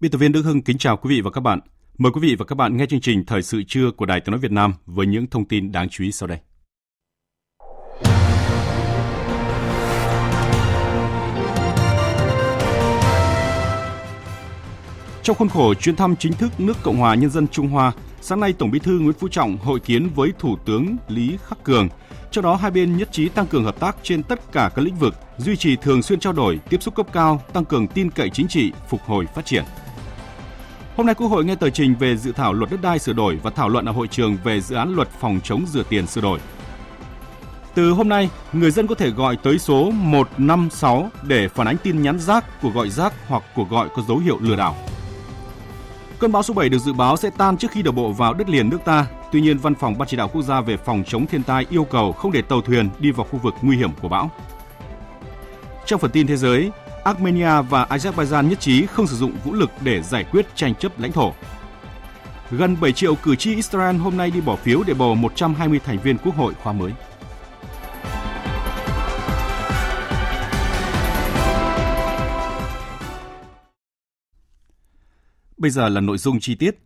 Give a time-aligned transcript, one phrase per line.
[0.00, 1.60] Biên tập viên Đức Hưng kính chào quý vị và các bạn.
[1.98, 4.30] Mời quý vị và các bạn nghe chương trình Thời sự trưa của Đài Tiếng
[4.30, 6.38] nói Việt Nam với những thông tin đáng chú ý sau đây.
[15.22, 18.40] Trong khuôn khổ chuyến thăm chính thức nước Cộng hòa Nhân dân Trung Hoa, sáng
[18.40, 21.88] nay Tổng Bí thư Nguyễn Phú Trọng hội kiến với Thủ tướng Lý Khắc Cường.
[22.30, 24.96] Trong đó hai bên nhất trí tăng cường hợp tác trên tất cả các lĩnh
[24.96, 28.30] vực, duy trì thường xuyên trao đổi, tiếp xúc cấp cao, tăng cường tin cậy
[28.30, 29.64] chính trị, phục hồi phát triển.
[30.98, 33.38] Hôm nay Quốc hội nghe tờ trình về dự thảo luật đất đai sửa đổi
[33.42, 36.20] và thảo luận ở hội trường về dự án luật phòng chống rửa tiền sửa
[36.20, 36.38] đổi.
[37.74, 42.02] Từ hôm nay, người dân có thể gọi tới số 156 để phản ánh tin
[42.02, 44.76] nhắn rác, cuộc gọi rác hoặc cuộc gọi có dấu hiệu lừa đảo.
[46.18, 48.48] Cơn bão số 7 được dự báo sẽ tan trước khi đổ bộ vào đất
[48.48, 49.06] liền nước ta.
[49.32, 51.84] Tuy nhiên, Văn phòng Ban chỉ đạo quốc gia về phòng chống thiên tai yêu
[51.84, 54.30] cầu không để tàu thuyền đi vào khu vực nguy hiểm của bão.
[55.86, 56.70] Trong phần tin thế giới,
[57.08, 61.00] Armenia và Azerbaijan nhất trí không sử dụng vũ lực để giải quyết tranh chấp
[61.00, 61.32] lãnh thổ.
[62.50, 65.98] Gần 7 triệu cử tri Israel hôm nay đi bỏ phiếu để bầu 120 thành
[65.98, 66.92] viên quốc hội khóa mới.
[75.56, 76.78] Bây giờ là nội dung chi tiết.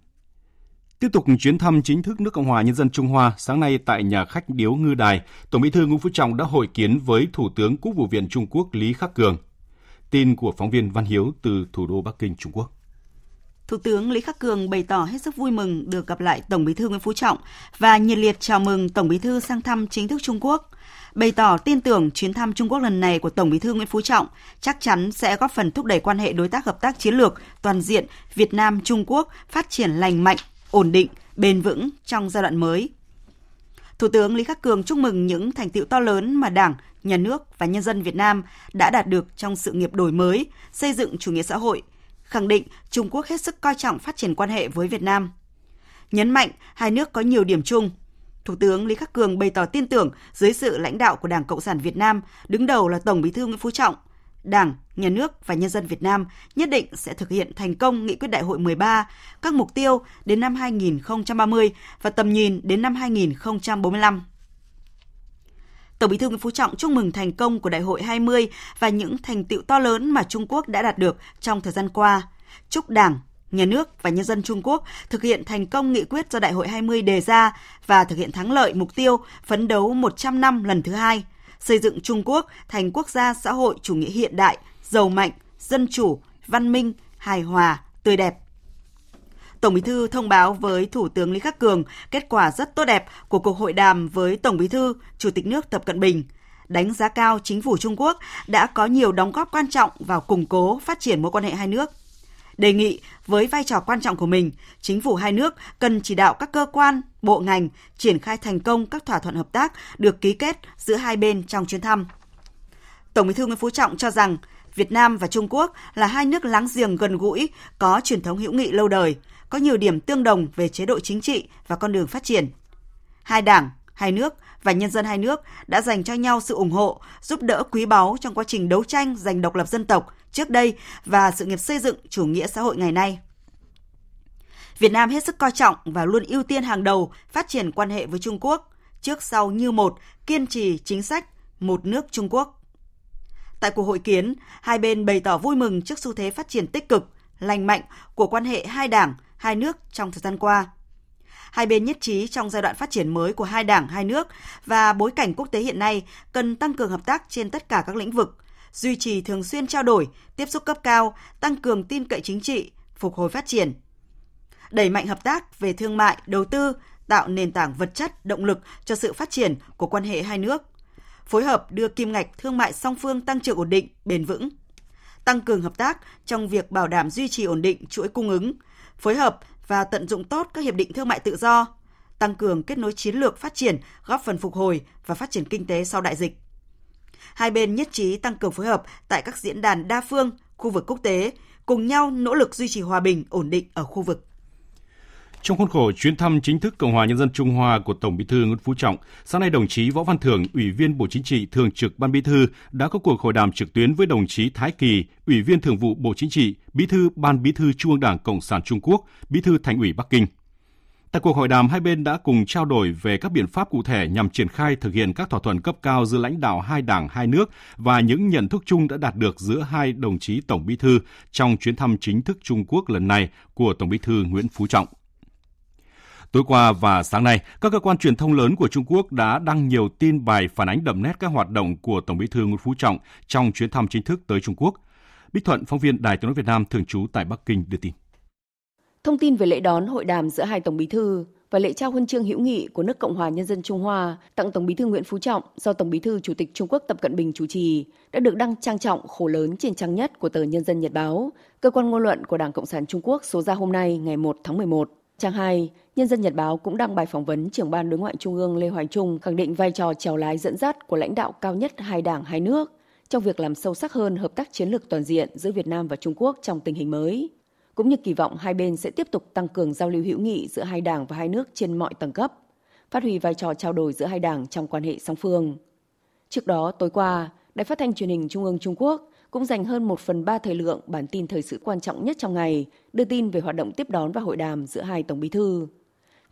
[1.01, 3.79] Tiếp tục chuyến thăm chính thức nước Cộng hòa Nhân dân Trung Hoa, sáng nay
[3.79, 6.99] tại nhà khách Điếu Ngư Đài, Tổng bí thư Nguyễn Phú Trọng đã hội kiến
[6.99, 9.37] với Thủ tướng Quốc vụ viện Trung Quốc Lý Khắc Cường.
[10.13, 12.73] Tin của phóng viên Văn Hiếu từ thủ đô Bắc Kinh, Trung Quốc.
[13.67, 16.65] Thủ tướng Lý Khắc Cường bày tỏ hết sức vui mừng được gặp lại Tổng
[16.65, 17.39] bí thư Nguyễn Phú Trọng
[17.79, 20.71] và nhiệt liệt chào mừng Tổng bí thư sang thăm chính thức Trung Quốc.
[21.15, 23.87] Bày tỏ tin tưởng chuyến thăm Trung Quốc lần này của Tổng bí thư Nguyễn
[23.87, 24.27] Phú Trọng
[24.61, 27.41] chắc chắn sẽ góp phần thúc đẩy quan hệ đối tác hợp tác chiến lược
[27.63, 30.37] toàn diện Việt Nam-Trung Quốc phát triển lành mạnh,
[30.71, 32.91] ổn định, bền vững trong giai đoạn mới.
[34.03, 37.17] Thủ tướng Lý Khắc Cường chúc mừng những thành tựu to lớn mà Đảng, Nhà
[37.17, 38.43] nước và nhân dân Việt Nam
[38.73, 41.83] đã đạt được trong sự nghiệp đổi mới, xây dựng chủ nghĩa xã hội,
[42.23, 45.33] khẳng định Trung Quốc hết sức coi trọng phát triển quan hệ với Việt Nam.
[46.11, 47.91] Nhấn mạnh hai nước có nhiều điểm chung.
[48.45, 51.45] Thủ tướng Lý Khắc Cường bày tỏ tin tưởng dưới sự lãnh đạo của Đảng
[51.45, 53.95] Cộng sản Việt Nam, đứng đầu là Tổng Bí thư Nguyễn Phú Trọng,
[54.45, 56.27] Đảng, Nhà nước và nhân dân Việt Nam
[56.57, 59.09] nhất định sẽ thực hiện thành công nghị quyết đại hội 13,
[59.43, 61.71] các mục tiêu đến năm 2030
[62.03, 64.23] và tầm nhìn đến năm 2045.
[65.99, 68.49] Tổng Bí thư Nguyễn Phú Trọng chúc mừng thành công của Đại hội 20
[68.79, 71.89] và những thành tựu to lớn mà Trung Quốc đã đạt được trong thời gian
[71.89, 72.23] qua.
[72.69, 73.19] Chúc Đảng,
[73.51, 76.53] Nhà nước và nhân dân Trung Quốc thực hiện thành công nghị quyết do Đại
[76.53, 80.65] hội 20 đề ra và thực hiện thắng lợi mục tiêu phấn đấu 100 năm
[80.65, 81.25] lần thứ hai,
[81.65, 85.31] xây dựng Trung Quốc thành quốc gia xã hội chủ nghĩa hiện đại, giàu mạnh,
[85.59, 88.35] dân chủ, văn minh, hài hòa, tươi đẹp.
[89.61, 92.85] Tổng Bí thư thông báo với Thủ tướng Lý Khắc Cường kết quả rất tốt
[92.85, 96.25] đẹp của cuộc hội đàm với Tổng Bí thư, Chủ tịch nước Tập Cận Bình,
[96.69, 100.21] đánh giá cao chính phủ Trung Quốc đã có nhiều đóng góp quan trọng vào
[100.21, 101.91] củng cố phát triển mối quan hệ hai nước.
[102.59, 106.15] Đề nghị với vai trò quan trọng của mình, chính phủ hai nước cần chỉ
[106.15, 107.69] đạo các cơ quan, bộ ngành
[107.99, 111.43] triển khai thành công các thỏa thuận hợp tác được ký kết giữa hai bên
[111.47, 112.07] trong chuyến thăm.
[113.15, 114.37] Tổng Bí thư Nguyễn Phú Trọng cho rằng
[114.75, 117.49] Việt Nam và Trung Quốc là hai nước láng giềng gần gũi,
[117.79, 119.17] có truyền thống hữu nghị lâu đời,
[119.51, 122.51] có nhiều điểm tương đồng về chế độ chính trị và con đường phát triển.
[123.23, 126.71] Hai đảng, hai nước và nhân dân hai nước đã dành cho nhau sự ủng
[126.71, 130.15] hộ, giúp đỡ quý báu trong quá trình đấu tranh giành độc lập dân tộc
[130.33, 133.19] trước đây và sự nghiệp xây dựng chủ nghĩa xã hội ngày nay.
[134.79, 137.91] Việt Nam hết sức coi trọng và luôn ưu tiên hàng đầu phát triển quan
[137.91, 141.27] hệ với Trung Quốc, trước sau như một, kiên trì chính sách
[141.61, 142.63] một nước Trung Quốc.
[143.61, 146.67] Tại cuộc hội kiến, hai bên bày tỏ vui mừng trước xu thế phát triển
[146.67, 147.81] tích cực, lành mạnh
[148.15, 150.67] của quan hệ hai đảng, hai nước trong thời gian qua.
[151.51, 154.29] Hai bên nhất trí trong giai đoạn phát triển mới của hai đảng, hai nước
[154.67, 157.85] và bối cảnh quốc tế hiện nay cần tăng cường hợp tác trên tất cả
[157.87, 158.39] các lĩnh vực,
[158.73, 162.41] duy trì thường xuyên trao đổi, tiếp xúc cấp cao, tăng cường tin cậy chính
[162.41, 163.75] trị, phục hồi phát triển.
[164.71, 166.73] Đẩy mạnh hợp tác về thương mại, đầu tư,
[167.09, 170.39] tạo nền tảng vật chất, động lực cho sự phát triển của quan hệ hai
[170.39, 170.63] nước.
[171.27, 174.49] phối hợp đưa kim ngạch thương mại song phương tăng trưởng ổn định, bền vững,
[175.25, 178.53] tăng cường hợp tác trong việc bảo đảm duy trì ổn định chuỗi cung ứng,
[178.99, 181.67] phối hợp và tận dụng tốt các hiệp định thương mại tự do,
[182.19, 185.45] tăng cường kết nối chiến lược phát triển, góp phần phục hồi và phát triển
[185.45, 186.37] kinh tế sau đại dịch.
[187.35, 190.71] Hai bên nhất trí tăng cường phối hợp tại các diễn đàn đa phương, khu
[190.71, 191.33] vực quốc tế,
[191.67, 194.27] cùng nhau nỗ lực duy trì hòa bình, ổn định ở khu vực.
[195.43, 198.17] Trong khuôn khổ chuyến thăm chính thức Cộng hòa Nhân dân Trung Hoa của Tổng
[198.17, 201.07] Bí thư Nguyễn Phú Trọng, sáng nay đồng chí Võ Văn Thưởng, Ủy viên Bộ
[201.11, 204.07] Chính trị, Thường trực Ban Bí thư đã có cuộc hội đàm trực tuyến với
[204.07, 207.53] đồng chí Thái Kỳ, Ủy viên Thường vụ Bộ Chính trị, Bí thư Ban Bí
[207.53, 210.27] thư Trung ương Đảng Cộng sản Trung Quốc, Bí thư Thành ủy Bắc Kinh.
[211.13, 213.83] Tại cuộc hội đàm, hai bên đã cùng trao đổi về các biện pháp cụ
[213.83, 216.83] thể nhằm triển khai thực hiện các thỏa thuận cấp cao giữa lãnh đạo hai
[216.83, 220.41] đảng hai nước và những nhận thức chung đã đạt được giữa hai đồng chí
[220.41, 220.99] Tổng Bí thư
[221.33, 224.67] trong chuyến thăm chính thức Trung Quốc lần này của Tổng Bí thư Nguyễn Phú
[224.67, 224.87] Trọng.
[226.33, 229.39] Tối qua và sáng nay, các cơ quan truyền thông lớn của Trung Quốc đã
[229.39, 232.45] đăng nhiều tin bài phản ánh đậm nét các hoạt động của Tổng Bí thư
[232.45, 234.75] Nguyễn Phú Trọng trong chuyến thăm chính thức tới Trung Quốc.
[235.33, 237.79] Bích Thuận, phóng viên Đài Tiếng nói Việt Nam thường trú tại Bắc Kinh đưa
[237.79, 237.93] tin.
[239.05, 241.91] Thông tin về lễ đón hội đàm giữa hai Tổng Bí thư và lễ trao
[241.91, 244.75] huân chương hữu nghị của nước Cộng hòa Nhân dân Trung Hoa tặng Tổng Bí
[244.75, 247.33] thư Nguyễn Phú Trọng do Tổng Bí thư Chủ tịch Trung Quốc Tập Cận Bình
[247.33, 250.65] chủ trì đã được đăng trang trọng khổ lớn trên trang nhất của tờ Nhân
[250.65, 253.55] dân Nhật báo, cơ quan ngôn luận của Đảng Cộng sản Trung Quốc số ra
[253.55, 254.91] hôm nay ngày 1 tháng 11.
[255.19, 258.15] Trang 2, Nhân dân Nhật báo cũng đăng bài phỏng vấn trưởng ban đối ngoại
[258.19, 261.15] Trung ương Lê Hoài Trung khẳng định vai trò trèo lái dẫn dắt của lãnh
[261.15, 262.73] đạo cao nhất hai đảng hai nước
[263.09, 265.89] trong việc làm sâu sắc hơn hợp tác chiến lược toàn diện giữa Việt Nam
[265.89, 267.31] và Trung Quốc trong tình hình mới
[267.75, 270.49] cũng như kỳ vọng hai bên sẽ tiếp tục tăng cường giao lưu hữu nghị
[270.49, 272.33] giữa hai đảng và hai nước trên mọi tầng cấp,
[272.91, 275.57] phát huy vai trò trao đổi giữa hai đảng trong quan hệ song phương.
[276.29, 279.65] Trước đó, tối qua, Đài Phát thanh Truyền hình Trung ương Trung Quốc cũng dành
[279.65, 282.67] hơn 1 phần 3 thời lượng bản tin thời sự quan trọng nhất trong ngày,
[282.93, 285.67] đưa tin về hoạt động tiếp đón và hội đàm giữa hai Tổng bí thư.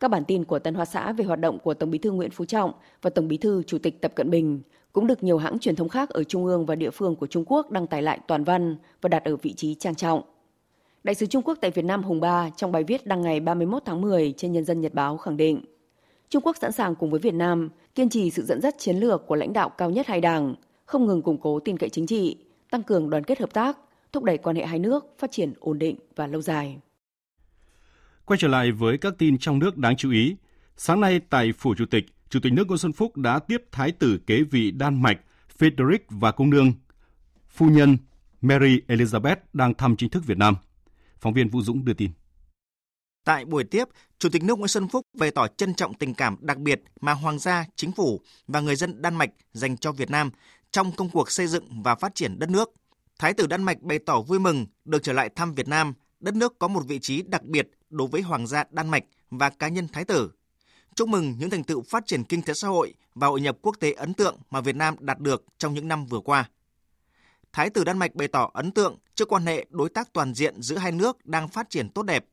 [0.00, 2.30] Các bản tin của Tân Hoa Xã về hoạt động của Tổng bí thư Nguyễn
[2.30, 2.72] Phú Trọng
[3.02, 4.60] và Tổng bí thư Chủ tịch Tập Cận Bình
[4.92, 7.44] cũng được nhiều hãng truyền thông khác ở Trung ương và địa phương của Trung
[7.46, 10.22] Quốc đăng tải lại toàn văn và đặt ở vị trí trang trọng.
[11.04, 13.82] Đại sứ Trung Quốc tại Việt Nam Hùng Ba trong bài viết đăng ngày 31
[13.86, 15.60] tháng 10 trên Nhân dân Nhật báo khẳng định
[16.30, 19.26] Trung Quốc sẵn sàng cùng với Việt Nam kiên trì sự dẫn dắt chiến lược
[19.26, 20.54] của lãnh đạo cao nhất hai đảng,
[20.86, 22.36] không ngừng củng cố tin cậy chính trị,
[22.70, 23.78] tăng cường đoàn kết hợp tác,
[24.12, 26.78] thúc đẩy quan hệ hai nước phát triển ổn định và lâu dài.
[28.24, 30.36] Quay trở lại với các tin trong nước đáng chú ý.
[30.76, 33.92] Sáng nay tại Phủ Chủ tịch, Chủ tịch nước Nguyễn Xuân Phúc đã tiếp Thái
[33.92, 35.20] tử kế vị Đan Mạch
[35.58, 36.72] Frederick và cung nương
[37.48, 37.96] phu nhân
[38.40, 40.56] Mary Elizabeth đang thăm chính thức Việt Nam.
[41.20, 42.10] Phóng viên Vũ Dũng đưa tin.
[43.24, 43.84] Tại buổi tiếp,
[44.18, 47.12] Chủ tịch nước Nguyễn Xuân Phúc bày tỏ trân trọng tình cảm đặc biệt mà
[47.12, 50.30] Hoàng gia, Chính phủ và người dân Đan Mạch dành cho Việt Nam
[50.70, 52.70] trong công cuộc xây dựng và phát triển đất nước.
[53.18, 56.34] Thái tử Đan Mạch bày tỏ vui mừng được trở lại thăm Việt Nam, đất
[56.34, 59.68] nước có một vị trí đặc biệt đối với Hoàng gia Đan Mạch và cá
[59.68, 60.30] nhân Thái tử.
[60.94, 63.76] Chúc mừng những thành tựu phát triển kinh tế xã hội và hội nhập quốc
[63.80, 66.48] tế ấn tượng mà Việt Nam đạt được trong những năm vừa qua.
[67.52, 70.62] Thái tử Đan Mạch bày tỏ ấn tượng trước quan hệ đối tác toàn diện
[70.62, 72.24] giữa hai nước đang phát triển tốt đẹp.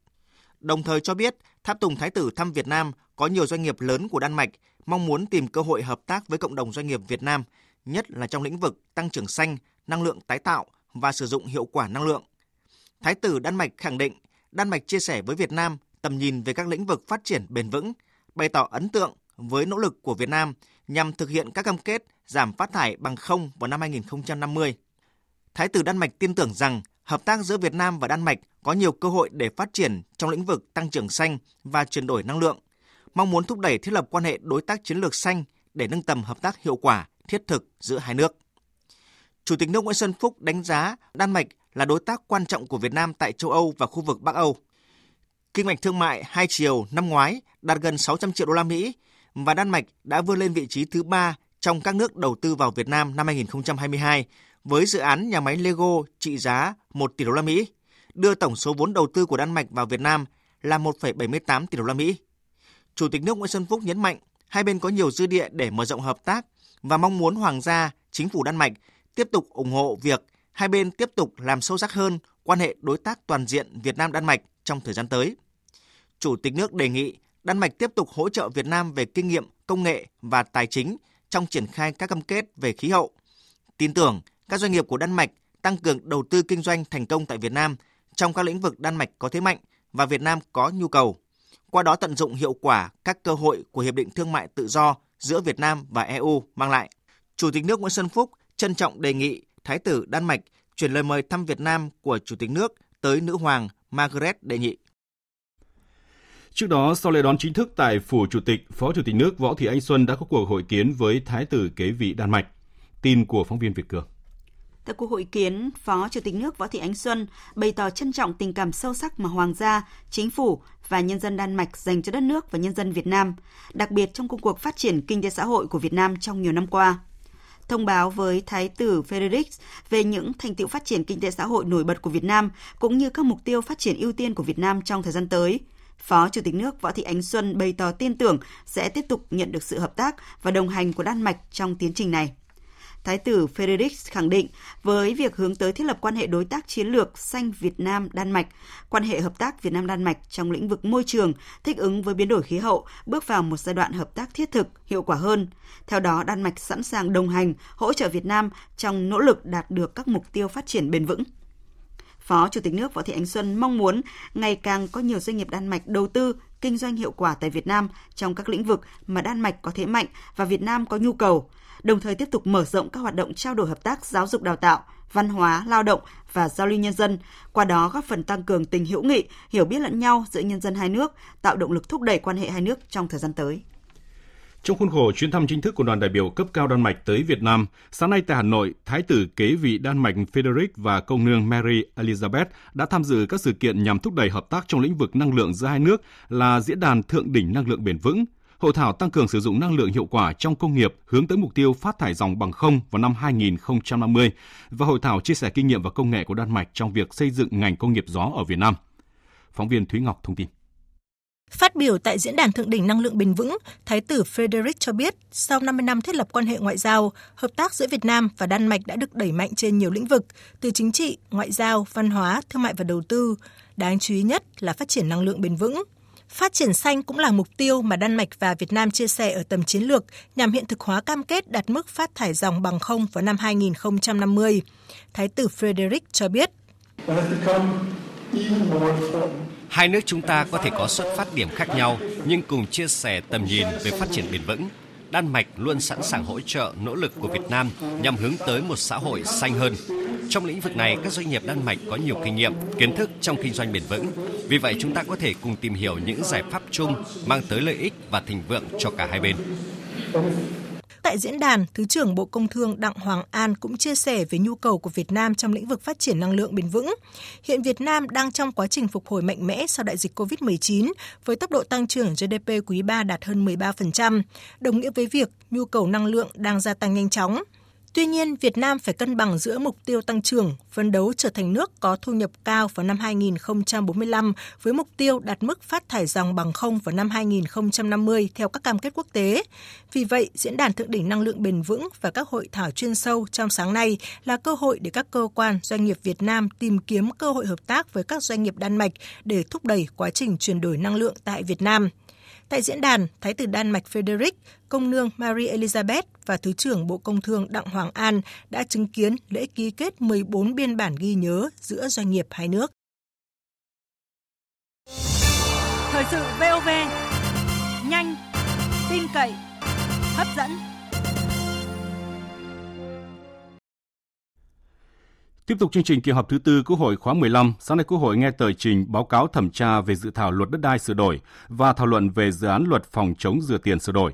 [0.60, 3.81] Đồng thời cho biết, tháp tùng Thái tử thăm Việt Nam có nhiều doanh nghiệp
[3.81, 4.50] lớn của Đan Mạch
[4.86, 7.44] mong muốn tìm cơ hội hợp tác với cộng đồng doanh nghiệp Việt Nam,
[7.86, 11.46] nhất là trong lĩnh vực tăng trưởng xanh, năng lượng tái tạo và sử dụng
[11.46, 12.24] hiệu quả năng lượng.
[13.02, 14.14] Thái tử Đan Mạch khẳng định
[14.52, 17.46] Đan Mạch chia sẻ với Việt Nam tầm nhìn về các lĩnh vực phát triển
[17.50, 17.94] bền vững,
[18.36, 20.54] bày tỏ ấn tượng với nỗ lực của Việt Nam
[20.88, 24.75] nhằm thực hiện các cam kết giảm phát thải bằng không vào năm 2050.
[25.57, 28.40] Thái tử Đan Mạch tin tưởng rằng hợp tác giữa Việt Nam và Đan Mạch
[28.64, 32.07] có nhiều cơ hội để phát triển trong lĩnh vực tăng trưởng xanh và chuyển
[32.07, 32.59] đổi năng lượng,
[33.14, 36.04] mong muốn thúc đẩy thiết lập quan hệ đối tác chiến lược xanh để nâng
[36.04, 38.37] tầm hợp tác hiệu quả, thiết thực giữa hai nước.
[39.45, 42.68] Chủ tịch nước Nguyễn Xuân Phúc đánh giá Đan Mạch là đối tác quan trọng
[42.68, 44.57] của Việt Nam tại châu Âu và khu vực Bắc Âu.
[45.54, 48.94] Kinh mạch thương mại hai chiều năm ngoái đạt gần 600 triệu đô la Mỹ
[49.33, 52.56] và Đan Mạch đã vươn lên vị trí thứ ba trong các nước đầu tư
[52.56, 54.26] vào Việt Nam năm 2022
[54.68, 57.68] với dự án nhà máy Lego trị giá 1 tỷ đô la Mỹ,
[58.14, 60.26] đưa tổng số vốn đầu tư của Đan Mạch vào Việt Nam
[60.62, 62.16] là 1,78 tỷ đô la Mỹ.
[62.95, 65.69] Chủ tịch nước Nguyễn Xuân Phúc nhấn mạnh hai bên có nhiều dư địa để
[65.69, 66.45] mở rộng hợp tác
[66.83, 68.71] và mong muốn Hoàng gia, chính phủ Đan Mạch
[69.16, 72.76] tiếp tục ủng hộ việc hai bên tiếp tục làm sâu sắc hơn quan hệ
[72.81, 75.36] đối tác toàn diện Việt Nam Đan Mạch trong thời gian tới.
[76.19, 79.28] Chủ tịch nước đề nghị Đan Mạch tiếp tục hỗ trợ Việt Nam về kinh
[79.28, 80.97] nghiệm, công nghệ và tài chính
[81.30, 83.12] trong triển khai các cam kết về khí hậu.
[83.78, 87.06] Tin tưởng các doanh nghiệp của Đan Mạch tăng cường đầu tư kinh doanh thành
[87.06, 87.75] công tại Việt Nam
[88.16, 89.57] trong các lĩnh vực Đan Mạch có thế mạnh
[89.94, 91.18] và Việt Nam có nhu cầu.
[91.71, 94.68] Qua đó tận dụng hiệu quả các cơ hội của Hiệp định Thương mại Tự
[94.68, 96.89] do giữa Việt Nam và EU mang lại.
[97.35, 100.39] Chủ tịch nước Nguyễn Xuân Phúc trân trọng đề nghị Thái tử Đan Mạch
[100.75, 104.57] chuyển lời mời thăm Việt Nam của Chủ tịch nước tới nữ hoàng Margaret Đệ
[104.57, 104.77] Nhị.
[106.54, 109.37] Trước đó, sau lễ đón chính thức tại Phủ Chủ tịch, Phó Chủ tịch nước
[109.37, 112.31] Võ Thị Anh Xuân đã có cuộc hội kiến với Thái tử kế vị Đan
[112.31, 112.47] Mạch.
[113.01, 114.07] Tin của phóng viên Việt Cường.
[114.88, 118.14] Tại cuộc hội kiến, Phó Chủ tịch nước Võ Thị Ánh Xuân bày tỏ trân
[118.14, 121.78] trọng tình cảm sâu sắc mà Hoàng gia, Chính phủ và nhân dân Đan Mạch
[121.78, 123.36] dành cho đất nước và nhân dân Việt Nam,
[123.74, 126.42] đặc biệt trong công cuộc phát triển kinh tế xã hội của Việt Nam trong
[126.42, 127.00] nhiều năm qua.
[127.68, 131.46] Thông báo với Thái tử Frederick về những thành tiệu phát triển kinh tế xã
[131.46, 134.34] hội nổi bật của Việt Nam cũng như các mục tiêu phát triển ưu tiên
[134.34, 135.60] của Việt Nam trong thời gian tới.
[135.98, 139.26] Phó Chủ tịch nước Võ Thị Ánh Xuân bày tỏ tin tưởng sẽ tiếp tục
[139.32, 142.34] nhận được sự hợp tác và đồng hành của Đan Mạch trong tiến trình này.
[143.07, 144.47] Thái tử Frederick khẳng định
[144.83, 148.07] với việc hướng tới thiết lập quan hệ đối tác chiến lược xanh Việt Nam
[148.14, 148.47] Đan Mạch,
[148.90, 151.33] quan hệ hợp tác Việt Nam Đan Mạch trong lĩnh vực môi trường,
[151.64, 154.52] thích ứng với biến đổi khí hậu, bước vào một giai đoạn hợp tác thiết
[154.52, 155.47] thực, hiệu quả hơn.
[155.87, 159.45] Theo đó, Đan Mạch sẵn sàng đồng hành, hỗ trợ Việt Nam trong nỗ lực
[159.45, 161.23] đạt được các mục tiêu phát triển bền vững.
[162.19, 164.02] Phó Chủ tịch nước Võ Thị Ánh Xuân mong muốn
[164.33, 167.49] ngày càng có nhiều doanh nghiệp Đan Mạch đầu tư, kinh doanh hiệu quả tại
[167.49, 170.85] Việt Nam trong các lĩnh vực mà Đan Mạch có thế mạnh và Việt Nam
[170.85, 171.49] có nhu cầu,
[171.84, 174.42] đồng thời tiếp tục mở rộng các hoạt động trao đổi hợp tác giáo dục
[174.42, 176.02] đào tạo, văn hóa, lao động
[176.34, 177.18] và giao lưu nhân dân,
[177.52, 180.62] qua đó góp phần tăng cường tình hữu nghị, hiểu biết lẫn nhau giữa nhân
[180.62, 183.34] dân hai nước, tạo động lực thúc đẩy quan hệ hai nước trong thời gian
[183.34, 183.62] tới.
[184.64, 187.06] Trong khuôn khổ chuyến thăm chính thức của đoàn đại biểu cấp cao Đan Mạch
[187.06, 190.68] tới Việt Nam, sáng nay tại Hà Nội, Thái tử kế vị Đan Mạch Frederick
[190.76, 194.50] và công nương Mary Elizabeth đã tham dự các sự kiện nhằm thúc đẩy hợp
[194.50, 197.68] tác trong lĩnh vực năng lượng giữa hai nước là diễn đàn thượng đỉnh năng
[197.68, 198.26] lượng bền vững,
[198.57, 201.37] hội thảo tăng cường sử dụng năng lượng hiệu quả trong công nghiệp hướng tới
[201.37, 204.31] mục tiêu phát thải dòng bằng không vào năm 2050
[204.69, 207.14] và hội thảo chia sẻ kinh nghiệm và công nghệ của Đan Mạch trong việc
[207.14, 208.76] xây dựng ngành công nghiệp gió ở Việt Nam.
[209.54, 210.47] Phóng viên Thúy Ngọc thông tin.
[211.52, 214.92] Phát biểu tại diễn đàn thượng đỉnh năng lượng bền vững, Thái tử Frederick cho
[214.92, 218.30] biết, sau 50 năm thiết lập quan hệ ngoại giao, hợp tác giữa Việt Nam
[218.37, 220.26] và Đan Mạch đã được đẩy mạnh trên nhiều lĩnh vực,
[220.61, 223.35] từ chính trị, ngoại giao, văn hóa, thương mại và đầu tư.
[223.78, 225.83] Đáng chú ý nhất là phát triển năng lượng bền vững.
[226.30, 229.31] Phát triển xanh cũng là mục tiêu mà Đan Mạch và Việt Nam chia sẻ
[229.31, 230.06] ở tầm chiến lược
[230.36, 233.38] nhằm hiện thực hóa cam kết đạt mức phát thải dòng bằng không vào năm
[233.38, 234.62] 2050.
[235.14, 236.50] Thái tử Frederick cho biết.
[239.69, 242.88] Hai nước chúng ta có thể có xuất phát điểm khác nhau, nhưng cùng chia
[242.88, 244.69] sẻ tầm nhìn về phát triển bền vững.
[245.11, 247.69] Đan Mạch luôn sẵn sàng hỗ trợ nỗ lực của Việt Nam
[248.02, 249.76] nhằm hướng tới một xã hội xanh hơn.
[250.30, 253.09] Trong lĩnh vực này, các doanh nghiệp Đan Mạch có nhiều kinh nghiệm, kiến thức
[253.21, 254.07] trong kinh doanh bền vững.
[254.47, 257.61] Vì vậy, chúng ta có thể cùng tìm hiểu những giải pháp chung mang tới
[257.61, 259.35] lợi ích và thịnh vượng cho cả hai bên.
[261.07, 264.40] Tại diễn đàn, Thứ trưởng Bộ Công Thương Đặng Hoàng An cũng chia sẻ về
[264.40, 266.95] nhu cầu của Việt Nam trong lĩnh vực phát triển năng lượng bền vững.
[267.44, 270.92] Hiện Việt Nam đang trong quá trình phục hồi mạnh mẽ sau đại dịch COVID-19
[271.26, 274.21] với tốc độ tăng trưởng GDP quý 3 đạt hơn 13%,
[274.59, 277.44] đồng nghĩa với việc nhu cầu năng lượng đang gia tăng nhanh chóng.
[277.94, 281.30] Tuy nhiên, Việt Nam phải cân bằng giữa mục tiêu tăng trưởng, phấn đấu trở
[281.30, 285.90] thành nước có thu nhập cao vào năm 2045 với mục tiêu đạt mức phát
[285.90, 289.44] thải dòng bằng không vào năm 2050 theo các cam kết quốc tế.
[289.94, 292.96] Vì vậy, Diễn đàn Thượng đỉnh Năng lượng bền vững và các hội thảo chuyên
[292.96, 296.50] sâu trong sáng nay là cơ hội để các cơ quan, doanh nghiệp Việt Nam
[296.60, 298.92] tìm kiếm cơ hội hợp tác với các doanh nghiệp Đan Mạch
[299.26, 301.90] để thúc đẩy quá trình chuyển đổi năng lượng tại Việt Nam.
[302.49, 304.31] Tại diễn đàn, Thái tử Đan Mạch Frederick,
[304.69, 308.87] công nương Marie Elizabeth và Thứ trưởng Bộ Công Thương Đặng Hoàng An đã chứng
[308.87, 312.71] kiến lễ ký kết 14 biên bản ghi nhớ giữa doanh nghiệp hai nước.
[315.92, 316.69] Thời sự VOV,
[317.89, 318.16] nhanh,
[318.89, 319.33] tin cậy,
[320.16, 320.67] hấp dẫn.
[325.47, 327.97] Tiếp tục chương trình kỳ họp thứ tư Quốc hội khóa 15, sáng nay Quốc
[327.97, 330.94] hội nghe tờ trình báo cáo thẩm tra về dự thảo luật đất đai sửa
[330.94, 334.13] đổi và thảo luận về dự án luật phòng chống rửa tiền sửa đổi.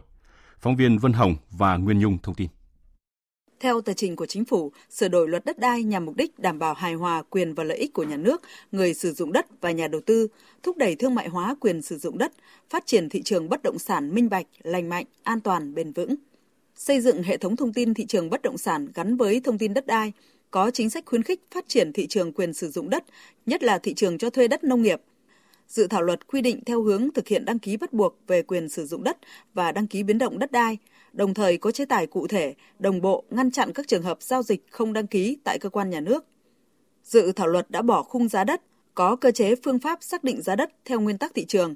[0.60, 2.48] Phóng viên Vân Hồng và Nguyên Nhung thông tin.
[3.60, 6.60] Theo tờ trình của chính phủ, sửa đổi luật đất đai nhằm mục đích đảm
[6.60, 9.72] bảo hài hòa quyền và lợi ích của nhà nước, người sử dụng đất và
[9.72, 10.28] nhà đầu tư,
[10.64, 12.34] thúc đẩy thương mại hóa quyền sử dụng đất,
[12.70, 16.16] phát triển thị trường bất động sản minh bạch, lành mạnh, an toàn, bền vững.
[16.76, 19.74] Xây dựng hệ thống thông tin thị trường bất động sản gắn với thông tin
[19.74, 20.14] đất đai,
[20.54, 23.04] có chính sách khuyến khích phát triển thị trường quyền sử dụng đất,
[23.46, 25.02] nhất là thị trường cho thuê đất nông nghiệp.
[25.68, 28.70] Dự thảo luật quy định theo hướng thực hiện đăng ký bắt buộc về quyền
[28.70, 29.18] sử dụng đất
[29.54, 30.78] và đăng ký biến động đất đai,
[31.14, 34.44] đồng thời có chế tài cụ thể, đồng bộ ngăn chặn các trường hợp giao
[34.44, 36.26] dịch không đăng ký tại cơ quan nhà nước.
[37.04, 38.62] Dự thảo luật đã bỏ khung giá đất,
[38.96, 41.76] có cơ chế phương pháp xác định giá đất theo nguyên tắc thị trường,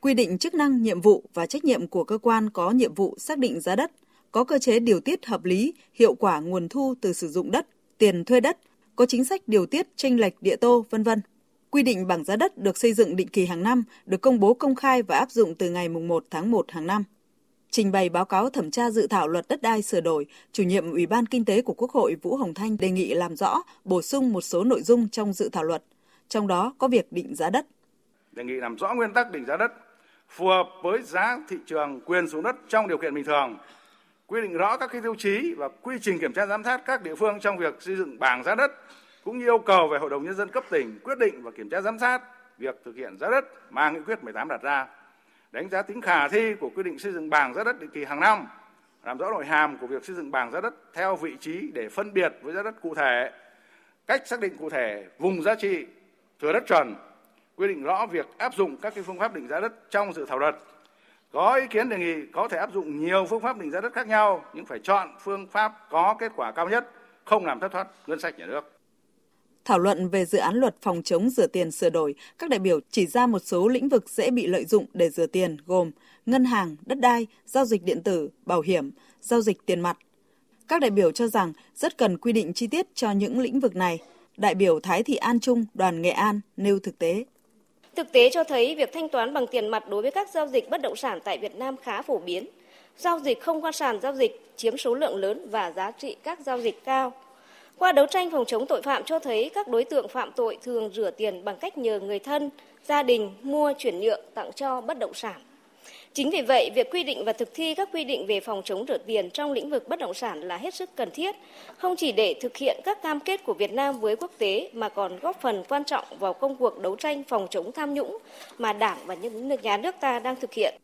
[0.00, 3.14] quy định chức năng, nhiệm vụ và trách nhiệm của cơ quan có nhiệm vụ
[3.18, 3.92] xác định giá đất,
[4.32, 7.66] có cơ chế điều tiết hợp lý, hiệu quả nguồn thu từ sử dụng đất,
[7.98, 8.58] tiền thuê đất,
[8.96, 11.20] có chính sách điều tiết tranh lệch địa tô, vân vân.
[11.70, 14.54] Quy định bảng giá đất được xây dựng định kỳ hàng năm, được công bố
[14.54, 17.04] công khai và áp dụng từ ngày 1 tháng 1 hàng năm.
[17.70, 20.90] Trình bày báo cáo thẩm tra dự thảo luật đất đai sửa đổi, chủ nhiệm
[20.90, 24.02] Ủy ban Kinh tế của Quốc hội Vũ Hồng Thanh đề nghị làm rõ, bổ
[24.02, 25.82] sung một số nội dung trong dự thảo luật,
[26.28, 27.66] trong đó có việc định giá đất.
[28.32, 29.72] Đề nghị làm rõ nguyên tắc định giá đất,
[30.28, 33.56] phù hợp với giá thị trường quyền sử dụng đất trong điều kiện bình thường,
[34.26, 37.02] quy định rõ các cái tiêu chí và quy trình kiểm tra giám sát các
[37.02, 38.72] địa phương trong việc xây dựng bảng giá đất
[39.24, 41.68] cũng như yêu cầu về Hội đồng nhân dân cấp tỉnh quyết định và kiểm
[41.70, 42.22] tra giám sát
[42.58, 44.86] việc thực hiện giá đất mà nghị quyết 18 đặt ra.
[45.52, 48.04] Đánh giá tính khả thi của quy định xây dựng bảng giá đất định kỳ
[48.04, 48.46] hàng năm,
[49.04, 51.88] làm rõ nội hàm của việc xây dựng bảng giá đất theo vị trí để
[51.88, 53.30] phân biệt với giá đất cụ thể,
[54.06, 55.86] cách xác định cụ thể vùng giá trị,
[56.40, 56.94] thừa đất chuẩn
[57.56, 60.26] quy định rõ việc áp dụng các cái phương pháp định giá đất trong dự
[60.28, 60.56] thảo luật.
[61.36, 63.92] Có ý kiến đề nghị có thể áp dụng nhiều phương pháp định giá đất
[63.92, 66.90] khác nhau nhưng phải chọn phương pháp có kết quả cao nhất,
[67.24, 68.60] không làm thất thoát ngân sách nhà nước.
[69.64, 72.80] Thảo luận về dự án luật phòng chống rửa tiền sửa đổi, các đại biểu
[72.90, 75.90] chỉ ra một số lĩnh vực dễ bị lợi dụng để rửa tiền gồm
[76.26, 78.90] ngân hàng, đất đai, giao dịch điện tử, bảo hiểm,
[79.20, 79.98] giao dịch tiền mặt.
[80.68, 83.76] Các đại biểu cho rằng rất cần quy định chi tiết cho những lĩnh vực
[83.76, 83.98] này.
[84.36, 87.24] Đại biểu Thái Thị An Trung, đoàn Nghệ An nêu thực tế.
[87.96, 90.70] Thực tế cho thấy việc thanh toán bằng tiền mặt đối với các giao dịch
[90.70, 92.46] bất động sản tại Việt Nam khá phổ biến.
[92.98, 96.40] Giao dịch không qua sàn giao dịch chiếm số lượng lớn và giá trị các
[96.40, 97.12] giao dịch cao.
[97.78, 100.90] Qua đấu tranh phòng chống tội phạm cho thấy các đối tượng phạm tội thường
[100.94, 102.50] rửa tiền bằng cách nhờ người thân,
[102.86, 105.40] gia đình mua chuyển nhượng tặng cho bất động sản.
[106.16, 108.84] Chính vì vậy, việc quy định và thực thi các quy định về phòng chống
[108.88, 111.36] rửa tiền trong lĩnh vực bất động sản là hết sức cần thiết,
[111.78, 114.88] không chỉ để thực hiện các cam kết của Việt Nam với quốc tế mà
[114.88, 118.18] còn góp phần quan trọng vào công cuộc đấu tranh phòng chống tham nhũng
[118.58, 120.74] mà Đảng và những nước nhà nước ta đang thực hiện.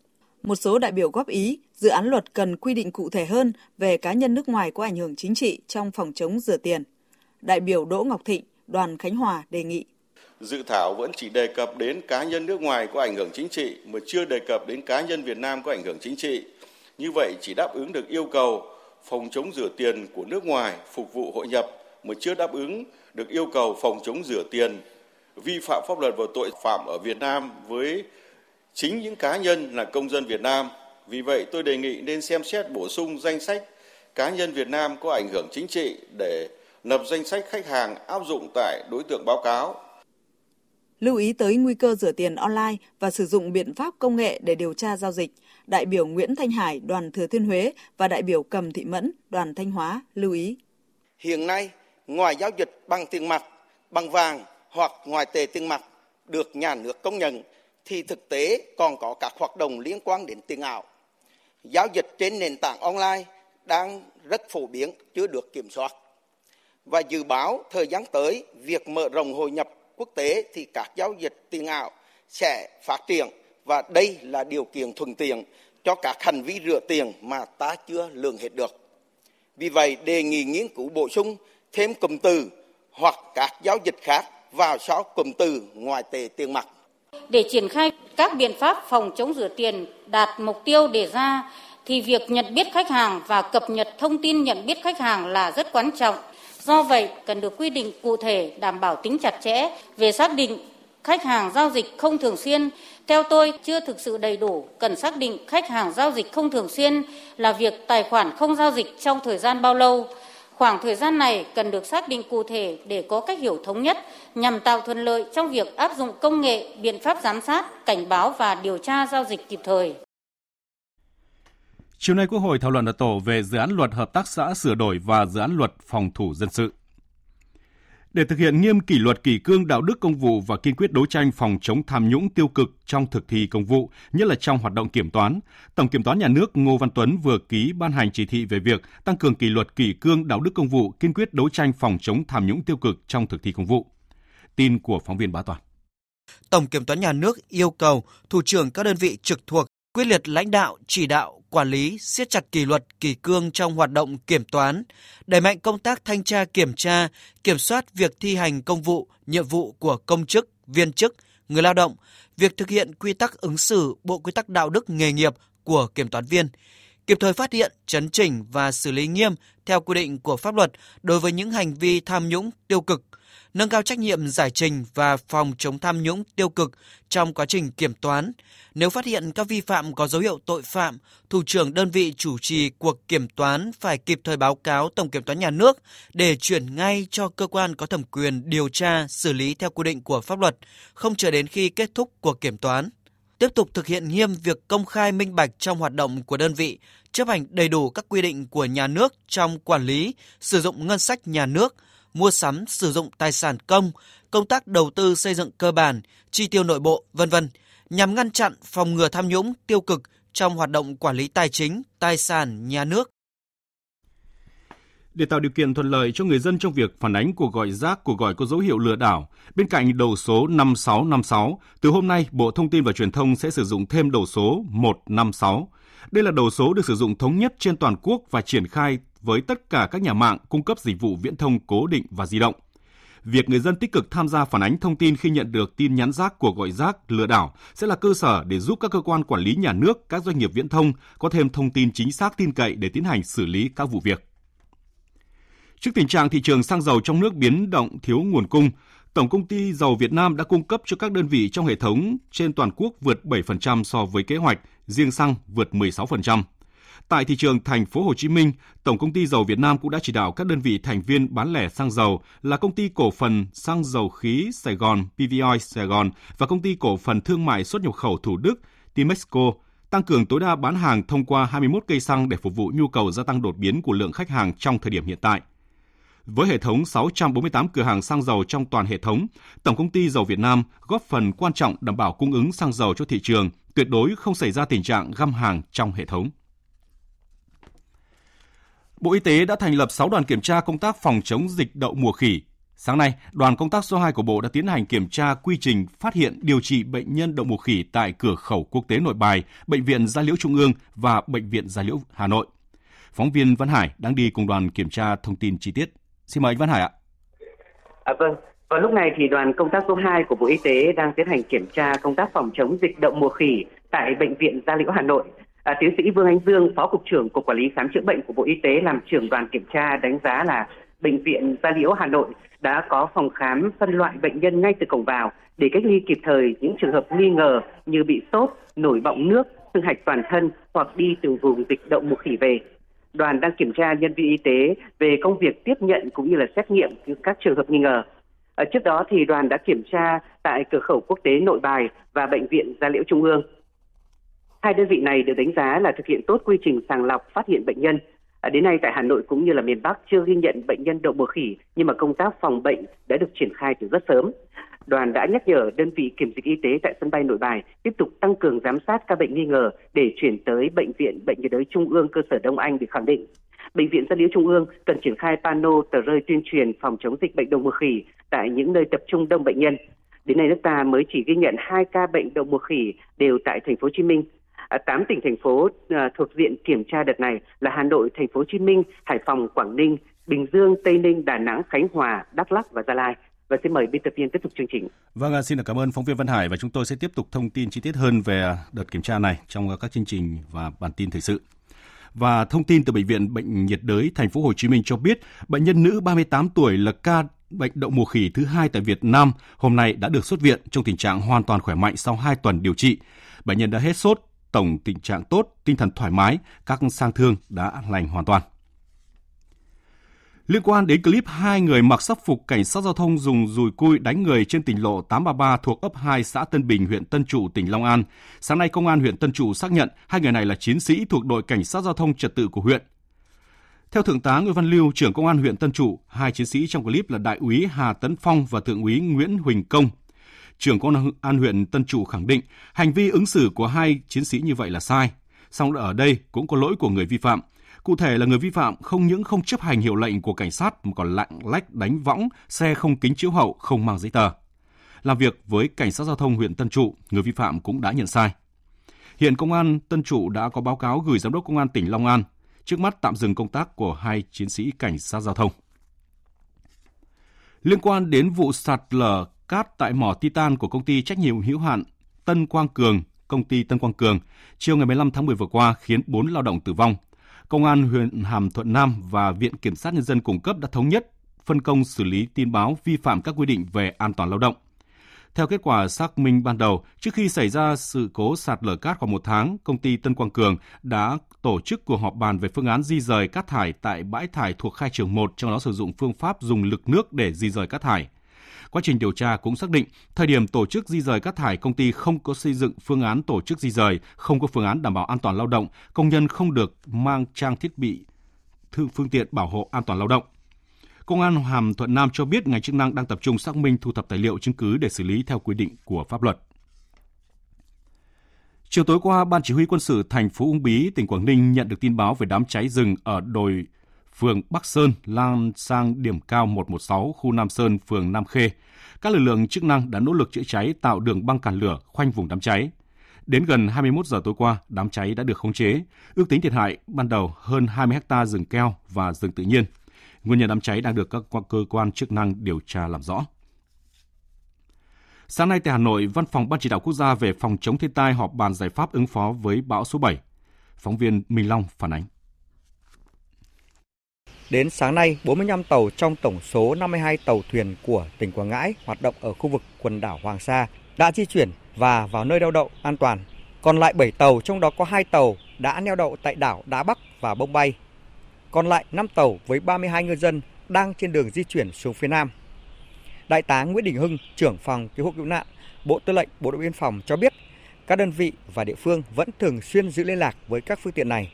[0.42, 3.52] Một số đại biểu góp ý, dự án luật cần quy định cụ thể hơn
[3.78, 6.82] về cá nhân nước ngoài có ảnh hưởng chính trị trong phòng chống rửa tiền.
[7.42, 9.84] Đại biểu Đỗ Ngọc Thịnh, đoàn Khánh Hòa đề nghị
[10.42, 13.49] dự thảo vẫn chỉ đề cập đến cá nhân nước ngoài có ảnh hưởng chính
[13.49, 16.44] trị mà chưa đề cập đến cá nhân Việt Nam có ảnh hưởng chính trị.
[16.99, 18.66] Như vậy chỉ đáp ứng được yêu cầu
[19.04, 21.66] phòng chống rửa tiền của nước ngoài phục vụ hội nhập
[22.02, 22.84] mà chưa đáp ứng
[23.14, 24.80] được yêu cầu phòng chống rửa tiền
[25.37, 28.04] vi phạm pháp luật và tội phạm ở Việt Nam với
[28.75, 30.68] chính những cá nhân là công dân Việt Nam.
[31.06, 33.64] Vì vậy tôi đề nghị nên xem xét bổ sung danh sách
[34.14, 36.49] cá nhân Việt Nam có ảnh hưởng chính trị để
[36.84, 39.81] lập danh sách khách hàng áp dụng tại đối tượng báo cáo
[41.02, 44.40] lưu ý tới nguy cơ rửa tiền online và sử dụng biện pháp công nghệ
[44.42, 45.30] để điều tra giao dịch,
[45.66, 49.12] đại biểu Nguyễn Thanh Hải, đoàn Thừa Thiên Huế và đại biểu Cầm Thị Mẫn,
[49.30, 50.56] đoàn Thanh Hóa lưu ý.
[51.18, 51.70] Hiện nay,
[52.06, 53.42] ngoài giao dịch bằng tiền mặt,
[53.90, 55.84] bằng vàng hoặc ngoài tệ tiền mặt
[56.28, 57.42] được nhà nước công nhận
[57.84, 60.84] thì thực tế còn có các hoạt động liên quan đến tiền ảo.
[61.64, 63.24] Giao dịch trên nền tảng online
[63.64, 65.92] đang rất phổ biến, chưa được kiểm soát.
[66.84, 69.68] Và dự báo thời gian tới, việc mở rộng hội nhập
[70.02, 71.90] quốc tế thì các giao dịch tiền ảo
[72.28, 73.28] sẽ phát triển
[73.64, 75.44] và đây là điều kiện thuận tiện
[75.84, 78.76] cho các hành vi rửa tiền mà ta chưa lường hết được.
[79.56, 81.36] Vì vậy, đề nghị nghiên cứu bổ sung
[81.72, 82.50] thêm cụm từ
[82.90, 86.68] hoặc các giao dịch khác vào sau cụm từ ngoại tệ tiền mặt.
[87.28, 91.52] Để triển khai các biện pháp phòng chống rửa tiền đạt mục tiêu đề ra
[91.86, 95.26] thì việc nhận biết khách hàng và cập nhật thông tin nhận biết khách hàng
[95.26, 96.14] là rất quan trọng
[96.64, 100.35] Do vậy, cần được quy định cụ thể đảm bảo tính chặt chẽ về xác
[100.35, 100.59] định
[101.05, 102.70] khách hàng giao dịch không thường xuyên.
[103.07, 106.51] Theo tôi, chưa thực sự đầy đủ, cần xác định khách hàng giao dịch không
[106.51, 107.03] thường xuyên
[107.37, 110.07] là việc tài khoản không giao dịch trong thời gian bao lâu.
[110.55, 113.83] Khoảng thời gian này cần được xác định cụ thể để có cách hiểu thống
[113.83, 113.98] nhất
[114.35, 118.09] nhằm tạo thuận lợi trong việc áp dụng công nghệ, biện pháp giám sát, cảnh
[118.09, 119.94] báo và điều tra giao dịch kịp thời.
[122.04, 124.54] Chiều nay Quốc hội thảo luận ở tổ về dự án luật hợp tác xã
[124.54, 126.72] sửa đổi và dự án luật phòng thủ dân sự.
[128.12, 130.92] Để thực hiện nghiêm kỷ luật kỷ cương đạo đức công vụ và kiên quyết
[130.92, 134.34] đấu tranh phòng chống tham nhũng tiêu cực trong thực thi công vụ, nhất là
[134.34, 135.40] trong hoạt động kiểm toán,
[135.74, 138.58] Tổng Kiểm toán Nhà nước Ngô Văn Tuấn vừa ký ban hành chỉ thị về
[138.58, 141.72] việc tăng cường kỷ luật kỷ cương đạo đức công vụ, kiên quyết đấu tranh
[141.72, 143.86] phòng chống tham nhũng tiêu cực trong thực thi công vụ.
[144.56, 145.60] Tin của phóng viên Bá Toàn.
[146.50, 150.06] Tổng Kiểm toán Nhà nước yêu cầu thủ trưởng các đơn vị trực thuộc quyết
[150.06, 153.92] liệt lãnh đạo, chỉ đạo, quản lý, siết chặt kỷ luật, kỷ cương trong hoạt
[153.92, 154.82] động kiểm toán,
[155.26, 157.08] đẩy mạnh công tác thanh tra kiểm tra,
[157.44, 161.16] kiểm soát việc thi hành công vụ, nhiệm vụ của công chức, viên chức,
[161.48, 161.96] người lao động,
[162.36, 165.34] việc thực hiện quy tắc ứng xử, bộ quy tắc đạo đức nghề nghiệp
[165.64, 166.48] của kiểm toán viên,
[167.06, 169.34] kịp thời phát hiện, chấn chỉnh và xử lý nghiêm
[169.66, 173.02] theo quy định của pháp luật đối với những hành vi tham nhũng tiêu cực,
[173.54, 176.72] nâng cao trách nhiệm giải trình và phòng chống tham nhũng tiêu cực
[177.08, 178.32] trong quá trình kiểm toán.
[178.74, 180.98] Nếu phát hiện các vi phạm có dấu hiệu tội phạm,
[181.30, 185.10] thủ trưởng đơn vị chủ trì cuộc kiểm toán phải kịp thời báo cáo Tổng
[185.10, 185.78] kiểm toán nhà nước
[186.14, 189.84] để chuyển ngay cho cơ quan có thẩm quyền điều tra, xử lý theo quy
[189.84, 190.56] định của pháp luật,
[190.94, 192.90] không chờ đến khi kết thúc cuộc kiểm toán.
[193.38, 196.54] Tiếp tục thực hiện nghiêm việc công khai minh bạch trong hoạt động của đơn
[196.54, 196.78] vị,
[197.12, 200.86] chấp hành đầy đủ các quy định của nhà nước trong quản lý, sử dụng
[200.86, 201.76] ngân sách nhà nước–
[202.14, 203.92] mua sắm, sử dụng tài sản công,
[204.31, 207.48] công tác đầu tư xây dựng cơ bản, chi tiêu nội bộ, vân vân,
[207.90, 211.48] nhằm ngăn chặn phòng ngừa tham nhũng tiêu cực trong hoạt động quản lý tài
[211.48, 213.11] chính, tài sản nhà nước.
[215.14, 217.72] Để tạo điều kiện thuận lợi cho người dân trong việc phản ánh cuộc gọi
[217.72, 222.09] rác, cuộc gọi có dấu hiệu lừa đảo, bên cạnh đầu số 5656, từ hôm
[222.09, 225.68] nay Bộ Thông tin và Truyền thông sẽ sử dụng thêm đầu số 156.
[226.11, 228.98] Đây là đầu số được sử dụng thống nhất trên toàn quốc và triển khai
[229.22, 232.26] với tất cả các nhà mạng cung cấp dịch vụ viễn thông cố định và
[232.26, 232.54] di động.
[233.24, 235.94] Việc người dân tích cực tham gia phản ánh thông tin khi nhận được tin
[235.94, 239.00] nhắn rác của gọi rác lừa đảo sẽ là cơ sở để giúp các cơ
[239.00, 242.12] quan quản lý nhà nước, các doanh nghiệp viễn thông có thêm thông tin chính
[242.12, 244.28] xác tin cậy để tiến hành xử lý các vụ việc.
[245.80, 248.70] Trước tình trạng thị trường xăng dầu trong nước biến động thiếu nguồn cung,
[249.14, 251.74] Tổng công ty dầu Việt Nam đã cung cấp cho các đơn vị trong hệ
[251.74, 256.42] thống trên toàn quốc vượt 7% so với kế hoạch, riêng xăng vượt 16%.
[257.12, 258.53] Tại thị trường thành phố Hồ Chí Minh,
[258.85, 261.35] Tổng công ty dầu Việt Nam cũng đã chỉ đạo các đơn vị thành viên
[261.35, 265.59] bán lẻ xăng dầu là công ty cổ phần xăng dầu khí Sài Gòn PVOI
[265.59, 268.55] Sài Gòn và công ty cổ phần thương mại xuất nhập khẩu Thủ Đức
[268.94, 269.40] Timexco
[269.90, 272.88] tăng cường tối đa bán hàng thông qua 21 cây xăng để phục vụ nhu
[272.88, 275.40] cầu gia tăng đột biến của lượng khách hàng trong thời điểm hiện tại.
[276.27, 279.27] Với hệ thống 648 cửa hàng xăng dầu trong toàn hệ thống,
[279.62, 282.72] Tổng công ty dầu Việt Nam góp phần quan trọng đảm bảo cung ứng xăng
[282.72, 286.05] dầu cho thị trường, tuyệt đối không xảy ra tình trạng găm hàng trong hệ
[286.05, 286.31] thống.
[289.02, 291.68] Bộ Y tế đã thành lập 6 đoàn kiểm tra công tác phòng chống dịch
[291.74, 292.42] đậu mùa khỉ.
[292.76, 295.56] Sáng nay, đoàn công tác số 2 của Bộ đã tiến hành kiểm tra quy
[295.60, 298.98] trình phát hiện điều trị bệnh nhân đậu mùa khỉ tại cửa khẩu quốc tế
[298.98, 302.46] Nội Bài, Bệnh viện Gia Liễu Trung ương và Bệnh viện Gia Liễu Hà Nội.
[303.12, 305.92] Phóng viên Văn Hải đang đi cùng đoàn kiểm tra thông tin chi tiết.
[306.26, 306.90] Xin mời anh Văn Hải ạ.
[308.04, 308.34] À, vâng,
[308.68, 311.26] vào lúc này thì đoàn công tác số 2 của Bộ Y tế đang tiến
[311.26, 314.76] hành kiểm tra công tác phòng chống dịch đậu mùa khỉ tại Bệnh viện Gia
[314.76, 315.24] Liễu Hà Nội.
[315.64, 318.22] À, tiến sĩ Vương Anh Dương, Phó Cục trưởng Cục Quản lý Khám chữa bệnh
[318.22, 320.66] của Bộ Y tế làm trưởng đoàn kiểm tra đánh giá là
[321.01, 322.27] Bệnh viện Gia Liễu Hà Nội
[322.61, 326.01] đã có phòng khám phân loại bệnh nhân ngay từ cổng vào để cách ly
[326.01, 330.05] kịp thời những trường hợp nghi ngờ như bị sốt, nổi bọng nước, sưng hạch
[330.05, 332.61] toàn thân hoặc đi từ vùng dịch đậu mùa khỉ về
[333.14, 336.37] đoàn đang kiểm tra nhân viên y tế về công việc tiếp nhận cũng như
[336.37, 336.90] là xét nghiệm
[337.22, 338.03] các trường hợp nghi ngờ.
[338.55, 341.88] Ở trước đó thì đoàn đã kiểm tra tại cửa khẩu quốc tế Nội Bài
[342.12, 343.42] và bệnh viện Gia Liễu Trung ương.
[344.62, 347.22] Hai đơn vị này được đánh giá là thực hiện tốt quy trình sàng lọc
[347.33, 347.98] phát hiện bệnh nhân.
[348.40, 350.83] À, đến nay tại Hà Nội cũng như là miền Bắc chưa ghi nhận bệnh
[350.85, 353.88] nhân đậu mùa khỉ, nhưng mà công tác phòng bệnh đã được triển khai từ
[353.88, 354.33] rất sớm
[354.87, 357.62] đoàn đã nhắc nhở đơn vị kiểm dịch y tế tại sân bay Nội Bài
[357.83, 361.18] tiếp tục tăng cường giám sát các bệnh nghi ngờ để chuyển tới bệnh viện
[361.27, 363.27] Bệnh nhiệt đới Trung ương cơ sở Đông Anh để khẳng định.
[363.75, 366.96] Bệnh viện Gia Liễu Trung ương cần triển khai pano tờ rơi tuyên truyền phòng
[367.01, 369.77] chống dịch bệnh đậu mùa khỉ tại những nơi tập trung đông bệnh nhân.
[370.25, 373.38] Đến nay nước ta mới chỉ ghi nhận 2 ca bệnh đậu mùa khỉ đều
[373.44, 374.22] tại thành phố Hồ Chí Minh.
[374.78, 378.26] 8 tỉnh thành phố ờ, thuộc diện kiểm tra đợt này là Hà Nội, thành
[378.28, 381.87] phố Hồ Chí Minh, Hải Phòng, Quảng Ninh, Bình Dương, Tây Ninh, Đà Nẵng, Khánh
[381.92, 383.14] Hòa, Đắk Lắk và Gia Lai
[383.48, 384.88] và xin mời biên tập viên tiếp tục chương trình.
[385.14, 387.26] Vâng, xin được cảm ơn phóng viên Văn Hải và chúng tôi sẽ tiếp tục
[387.32, 390.70] thông tin chi tiết hơn về đợt kiểm tra này trong các chương trình và
[390.80, 391.40] bản tin thời sự.
[392.14, 394.96] Và thông tin từ bệnh viện Bệnh nhiệt đới thành phố Hồ Chí Minh cho
[394.96, 398.82] biết, bệnh nhân nữ 38 tuổi là ca bệnh đậu mùa khỉ thứ hai tại
[398.82, 401.96] Việt Nam hôm nay đã được xuất viện trong tình trạng hoàn toàn khỏe mạnh
[401.96, 402.98] sau 2 tuần điều trị.
[403.44, 404.20] Bệnh nhân đã hết sốt,
[404.52, 408.42] tổng tình trạng tốt, tinh thần thoải mái, các sang thương đã lành hoàn toàn.
[410.46, 413.70] Liên quan đến clip hai người mặc sắc phục cảnh sát giao thông dùng dùi
[413.70, 417.24] cui đánh người trên tỉnh lộ 833 thuộc ấp 2 xã Tân Bình, huyện Tân
[417.24, 418.04] Trụ, tỉnh Long An,
[418.40, 421.04] sáng nay công an huyện Tân Trụ xác nhận hai người này là chiến sĩ
[421.04, 422.82] thuộc đội cảnh sát giao thông trật tự của huyện.
[423.90, 426.66] Theo Thượng tá Nguyễn Văn Lưu, trưởng công an huyện Tân Trụ, hai chiến sĩ
[426.66, 429.88] trong clip là Đại úy Hà Tấn Phong và Thượng úy Nguyễn Huỳnh Công.
[430.62, 432.40] Trưởng công an huyện Tân Trụ khẳng định
[432.72, 435.11] hành vi ứng xử của hai chiến sĩ như vậy là sai.
[435.51, 437.40] Song ở đây cũng có lỗi của người vi phạm,
[437.85, 440.51] Cụ thể là người vi phạm không những không chấp hành hiệu lệnh của cảnh
[440.51, 444.11] sát mà còn lạng lách đánh võng, xe không kính chiếu hậu, không mang giấy
[444.11, 444.31] tờ.
[445.03, 447.92] Làm việc với cảnh sát giao thông huyện Tân Trụ, người vi phạm cũng đã
[447.92, 448.35] nhận sai.
[449.18, 451.90] Hiện công an Tân Trụ đã có báo cáo gửi giám đốc công an tỉnh
[451.90, 452.25] Long An,
[452.64, 455.53] trước mắt tạm dừng công tác của hai chiến sĩ cảnh sát giao thông.
[457.62, 461.42] Liên quan đến vụ sạt lở cát tại mỏ Titan của công ty trách nhiệm
[461.42, 461.82] hữu hạn
[462.24, 464.18] Tân Quang Cường, công ty Tân Quang Cường,
[464.58, 466.96] chiều ngày 15 tháng 10 vừa qua khiến 4 lao động tử vong,
[467.48, 470.68] Công an huyện Hàm Thuận Nam và Viện Kiểm sát Nhân dân cung cấp đã
[470.72, 471.10] thống nhất
[471.44, 474.38] phân công xử lý tin báo vi phạm các quy định về an toàn lao
[474.38, 474.54] động.
[475.34, 478.76] Theo kết quả xác minh ban đầu, trước khi xảy ra sự cố sạt lở
[478.76, 482.38] cát khoảng một tháng, công ty Tân Quang Cường đã tổ chức cuộc họp bàn
[482.38, 485.50] về phương án di rời cát thải tại bãi thải thuộc khai trường 1, trong
[485.50, 488.08] đó sử dụng phương pháp dùng lực nước để di rời cát thải.
[488.72, 491.56] Quá trình điều tra cũng xác định, thời điểm tổ chức di rời cát thải,
[491.56, 494.64] công ty không có xây dựng phương án tổ chức di rời, không có phương
[494.64, 498.04] án đảm bảo an toàn lao động, công nhân không được mang trang thiết bị
[498.72, 500.22] thương phương tiện bảo hộ an toàn lao động.
[501.06, 503.76] Công an Hàm Thuận Nam cho biết ngành chức năng đang tập trung xác minh
[503.80, 506.38] thu thập tài liệu chứng cứ để xử lý theo quy định của pháp luật.
[508.68, 511.52] Chiều tối qua, Ban Chỉ huy quân sự thành phố Uông Bí, tỉnh Quảng Ninh
[511.52, 513.66] nhận được tin báo về đám cháy rừng ở đồi
[514.16, 518.51] phường Bắc Sơn lan sang điểm cao 116 khu Nam Sơn, phường Nam Khê.
[519.01, 521.79] Các lực lượng chức năng đã nỗ lực chữa cháy tạo đường băng cản lửa
[521.87, 522.70] khoanh vùng đám cháy.
[523.27, 525.81] Đến gần 21 giờ tối qua, đám cháy đã được khống chế.
[526.14, 529.64] Ước tính thiệt hại ban đầu hơn 20 ha rừng keo và rừng tự nhiên.
[530.25, 533.25] Nguyên nhân đám cháy đang được các cơ quan chức năng điều tra làm rõ.
[535.29, 537.79] Sáng nay tại Hà Nội, Văn phòng Ban chỉ đạo quốc gia về phòng chống
[537.79, 540.18] thiên tai họp bàn giải pháp ứng phó với bão số 7.
[540.77, 542.05] Phóng viên Minh Long phản ánh.
[544.52, 548.74] Đến sáng nay, 45 tàu trong tổng số 52 tàu thuyền của tỉnh Quảng Ngãi
[548.84, 550.66] hoạt động ở khu vực quần đảo Hoàng Sa
[550.98, 553.18] đã di chuyển và vào nơi neo đậu an toàn.
[553.62, 556.82] Còn lại 7 tàu, trong đó có 2 tàu đã neo đậu tại đảo Đá
[556.82, 557.74] Bắc và Bông Bay.
[558.50, 562.08] Còn lại 5 tàu với 32 ngư dân đang trên đường di chuyển xuống phía
[562.08, 562.30] Nam.
[563.28, 565.46] Đại tá Nguyễn Đình Hưng, trưởng phòng cứu hộ cứu nạn,
[565.84, 567.32] Bộ Tư lệnh Bộ đội Biên phòng cho biết
[567.86, 570.92] các đơn vị và địa phương vẫn thường xuyên giữ liên lạc với các phương
[570.92, 571.30] tiện này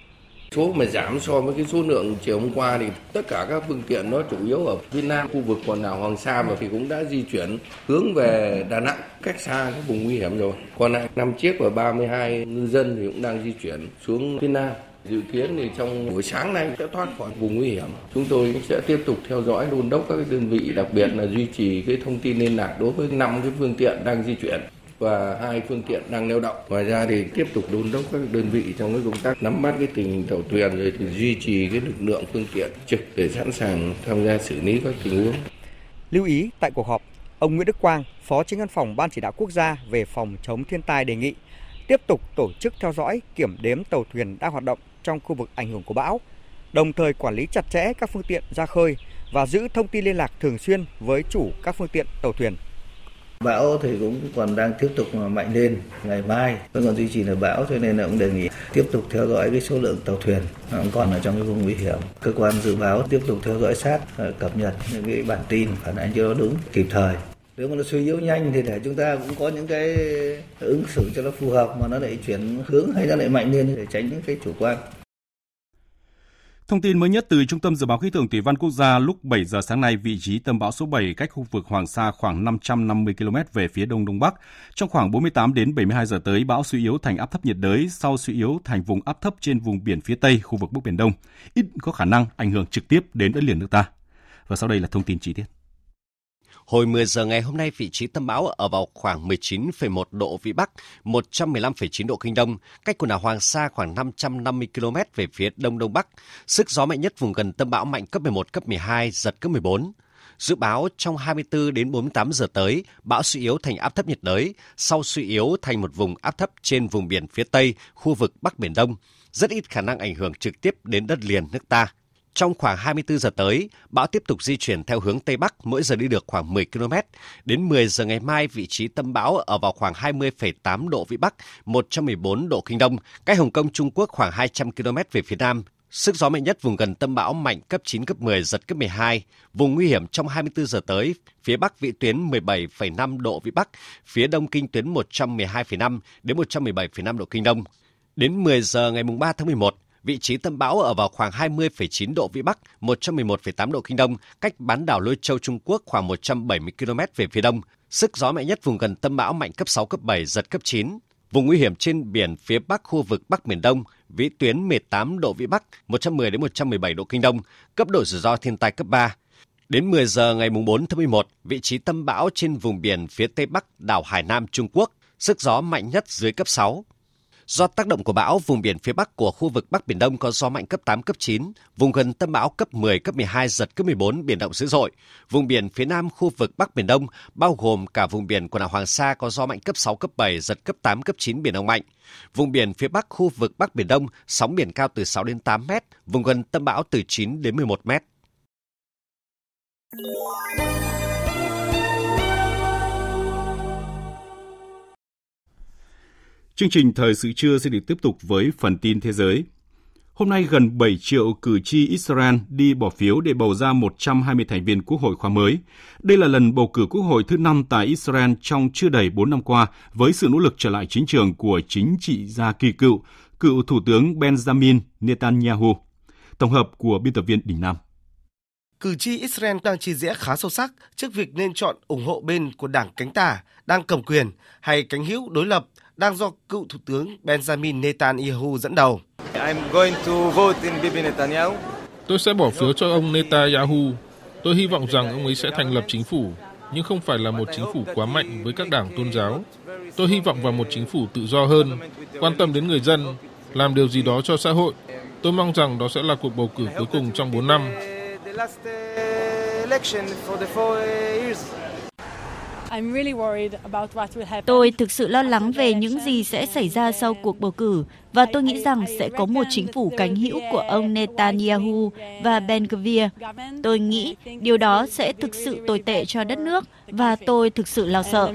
[0.57, 3.63] Số mà giảm so với cái số lượng chiều hôm qua thì tất cả các
[3.69, 6.57] phương tiện nó chủ yếu ở phía nam khu vực quần đảo Hoàng Sa và
[6.61, 10.39] thì cũng đã di chuyển hướng về Đà Nẵng cách xa các vùng nguy hiểm
[10.39, 10.53] rồi.
[10.79, 14.49] Còn lại năm chiếc và 32 ngư dân thì cũng đang di chuyển xuống phía
[14.49, 14.71] nam.
[15.05, 17.89] Dự kiến thì trong buổi sáng nay sẽ thoát khỏi vùng nguy hiểm.
[18.15, 21.27] Chúng tôi sẽ tiếp tục theo dõi đôn đốc các đơn vị, đặc biệt là
[21.27, 24.35] duy trì cái thông tin liên lạc đối với năm cái phương tiện đang di
[24.35, 24.61] chuyển
[24.99, 26.55] và hai phương tiện đang neo đậu.
[26.69, 29.63] Ngoài ra thì tiếp tục đôn đốc các đơn vị trong cái công tác nắm
[29.63, 32.71] bắt cái tình hình tàu thuyền rồi thì duy trì cái lực lượng phương tiện
[32.87, 35.35] trực để sẵn sàng tham gia xử lý các tình huống.
[36.11, 37.03] Lưu ý tại cuộc họp,
[37.39, 40.37] ông Nguyễn Đức Quang, Phó Chính văn phòng Ban chỉ đạo quốc gia về phòng
[40.43, 41.35] chống thiên tai đề nghị
[41.87, 45.35] tiếp tục tổ chức theo dõi, kiểm đếm tàu thuyền đang hoạt động trong khu
[45.35, 46.21] vực ảnh hưởng của bão,
[46.73, 48.97] đồng thời quản lý chặt chẽ các phương tiện ra khơi
[49.33, 52.57] và giữ thông tin liên lạc thường xuyên với chủ các phương tiện tàu thuyền.
[53.45, 57.23] Bão thì cũng còn đang tiếp tục mạnh lên, ngày mai vẫn còn duy trì
[57.23, 59.97] là bão cho nên là cũng đề nghị tiếp tục theo dõi cái số lượng
[60.05, 60.39] tàu thuyền
[60.93, 61.99] còn ở trong cái vùng nguy hiểm.
[62.21, 65.39] Cơ quan dự báo tiếp tục theo dõi sát ờ, cập nhật những cái bản
[65.49, 67.15] tin phản ánh cho nó đúng kịp thời.
[67.57, 69.97] Nếu mà nó suy yếu nhanh thì để chúng ta cũng có những cái
[70.61, 73.53] ứng xử cho nó phù hợp mà nó lại chuyển hướng hay nó lại mạnh
[73.53, 74.77] lên để tránh những cái chủ quan.
[76.69, 78.99] Thông tin mới nhất từ Trung tâm Dự báo Khí tượng Thủy văn Quốc gia
[78.99, 81.87] lúc 7 giờ sáng nay, vị trí tâm bão số 7 cách khu vực Hoàng
[81.87, 84.35] Sa khoảng 550 km về phía đông đông bắc.
[84.75, 87.89] Trong khoảng 48 đến 72 giờ tới, bão suy yếu thành áp thấp nhiệt đới,
[87.89, 90.83] sau suy yếu thành vùng áp thấp trên vùng biển phía Tây, khu vực Bắc
[90.85, 91.13] Biển Đông,
[91.55, 93.89] ít có khả năng ảnh hưởng trực tiếp đến đất liền nước ta.
[94.49, 95.58] Và sau đây là thông tin chi tiết.
[96.69, 100.37] Hồi 10 giờ ngày hôm nay, vị trí tâm bão ở vào khoảng 19,1 độ
[100.43, 100.71] Vĩ Bắc,
[101.05, 105.79] 115,9 độ Kinh Đông, cách quần đảo Hoàng Sa khoảng 550 km về phía Đông
[105.79, 106.09] Đông Bắc.
[106.47, 109.53] Sức gió mạnh nhất vùng gần tâm bão mạnh cấp 11, cấp 12, giật cấp
[109.53, 109.93] 14.
[110.39, 114.19] Dự báo trong 24 đến 48 giờ tới, bão suy yếu thành áp thấp nhiệt
[114.23, 118.15] đới, sau suy yếu thành một vùng áp thấp trên vùng biển phía Tây, khu
[118.15, 118.97] vực Bắc Biển Đông.
[119.33, 121.93] Rất ít khả năng ảnh hưởng trực tiếp đến đất liền nước ta.
[122.39, 125.83] Trong khoảng 24 giờ tới, bão tiếp tục di chuyển theo hướng Tây Bắc, mỗi
[125.83, 126.93] giờ đi được khoảng 10 km.
[127.45, 131.17] Đến 10 giờ ngày mai, vị trí tâm bão ở vào khoảng 20,8 độ Vĩ
[131.17, 135.37] Bắc, 114 độ Kinh Đông, cách Hồng Kông Trung Quốc khoảng 200 km về phía
[135.37, 135.63] Nam.
[135.91, 138.79] Sức gió mạnh nhất vùng gần tâm bão mạnh cấp 9, cấp 10, giật cấp
[138.79, 139.25] 12.
[139.55, 143.69] Vùng nguy hiểm trong 24 giờ tới, phía Bắc vị tuyến 17,5 độ Vĩ Bắc,
[144.07, 147.65] phía Đông kinh tuyến 112,5 đến 117,5 độ Kinh Đông.
[148.17, 149.77] Đến 10 giờ ngày 3 tháng 11,
[150.09, 154.17] Vị trí tâm bão ở vào khoảng 20,9 độ Vĩ Bắc, 111,8 độ Kinh Đông,
[154.41, 157.61] cách bán đảo Lôi Châu Trung Quốc khoảng 170 km về phía đông.
[157.91, 160.61] Sức gió mạnh nhất vùng gần tâm bão mạnh cấp 6, cấp 7, giật cấp
[160.65, 160.99] 9.
[161.31, 165.19] Vùng nguy hiểm trên biển phía bắc khu vực Bắc Miền Đông, vĩ tuyến 18
[165.19, 167.41] độ Vĩ Bắc, 110 đến 117 độ Kinh Đông,
[167.75, 169.17] cấp độ rủi ro thiên tai cấp 3.
[169.69, 173.27] Đến 10 giờ ngày 4 tháng 11, vị trí tâm bão trên vùng biển phía
[173.27, 176.85] tây bắc đảo Hải Nam Trung Quốc, sức gió mạnh nhất dưới cấp 6.
[177.49, 180.17] Do tác động của bão, vùng biển phía bắc của khu vực Bắc Biển Đông
[180.17, 183.49] có gió mạnh cấp 8, cấp 9, vùng gần tâm bão cấp 10, cấp 12,
[183.49, 184.91] giật cấp 14, biển động dữ dội.
[185.31, 188.61] Vùng biển phía nam khu vực Bắc Biển Đông, bao gồm cả vùng biển quần
[188.61, 191.43] đảo Hoàng Sa có gió mạnh cấp 6, cấp 7, giật cấp 8, cấp 9,
[191.43, 191.83] biển động mạnh.
[192.35, 195.41] Vùng biển phía bắc khu vực Bắc Biển Đông, sóng biển cao từ 6 đến
[195.41, 198.03] 8 mét, vùng gần tâm bão từ 9 đến 11 mét.
[206.59, 209.45] Chương trình Thời sự trưa sẽ được tiếp tục với phần tin thế giới.
[210.15, 214.45] Hôm nay gần 7 triệu cử tri Israel đi bỏ phiếu để bầu ra 120
[214.49, 215.59] thành viên quốc hội khóa mới.
[216.03, 219.31] Đây là lần bầu cử quốc hội thứ năm tại Israel trong chưa đầy 4
[219.31, 222.73] năm qua với sự nỗ lực trở lại chính trường của chính trị gia kỳ
[222.73, 223.03] cựu,
[223.41, 225.77] cựu Thủ tướng Benjamin Netanyahu.
[226.39, 227.77] Tổng hợp của biên tập viên Đình Nam.
[228.81, 232.21] Cử tri Israel đang chia rẽ khá sâu sắc trước việc nên chọn ủng hộ
[232.21, 235.67] bên của đảng cánh tả đang cầm quyền hay cánh hữu đối lập
[235.99, 239.01] đang do cựu Thủ tướng Benjamin Netanyahu dẫn đầu.
[242.07, 243.93] Tôi sẽ bỏ phiếu cho ông Netanyahu.
[244.45, 246.33] Tôi hy vọng rằng ông ấy sẽ thành lập chính phủ,
[246.75, 249.45] nhưng không phải là một chính phủ quá mạnh với các đảng tôn giáo.
[249.97, 251.79] Tôi hy vọng vào một chính phủ tự do hơn,
[252.21, 253.17] quan tâm đến người dân,
[253.55, 254.75] làm điều gì đó cho xã hội.
[255.23, 257.71] Tôi mong rằng đó sẽ là cuộc bầu cử cuối cùng trong 4 năm.
[264.47, 267.85] Tôi thực sự lo lắng về những gì sẽ xảy ra sau cuộc bầu cử
[268.13, 272.41] và tôi nghĩ rằng sẽ có một chính phủ cánh hữu của ông Netanyahu và
[272.41, 273.03] Ben Gvir.
[273.63, 277.69] Tôi nghĩ điều đó sẽ thực sự tồi tệ cho đất nước và tôi thực
[277.69, 278.33] sự lo sợ.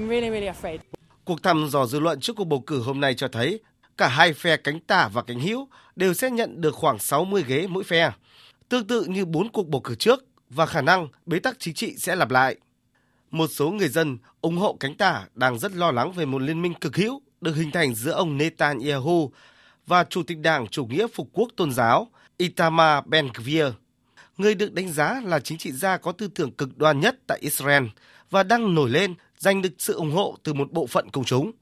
[1.24, 3.60] Cuộc thăm dò dư luận trước cuộc bầu cử hôm nay cho thấy
[3.98, 7.66] cả hai phe cánh tả và cánh hữu đều sẽ nhận được khoảng 60 ghế
[7.66, 8.10] mỗi phe,
[8.68, 11.94] tương tự như bốn cuộc bầu cử trước và khả năng bế tắc chính trị
[11.98, 12.56] sẽ lặp lại.
[13.34, 16.62] Một số người dân ủng hộ cánh tả đang rất lo lắng về một liên
[16.62, 19.32] minh cực hữu được hình thành giữa ông Netanyahu
[19.86, 23.72] và Chủ tịch Đảng Chủ nghĩa Phục quốc Tôn giáo Itamar Ben-Gvir,
[24.38, 27.38] người được đánh giá là chính trị gia có tư tưởng cực đoan nhất tại
[27.40, 27.84] Israel
[28.30, 31.52] và đang nổi lên giành được sự ủng hộ từ một bộ phận công chúng.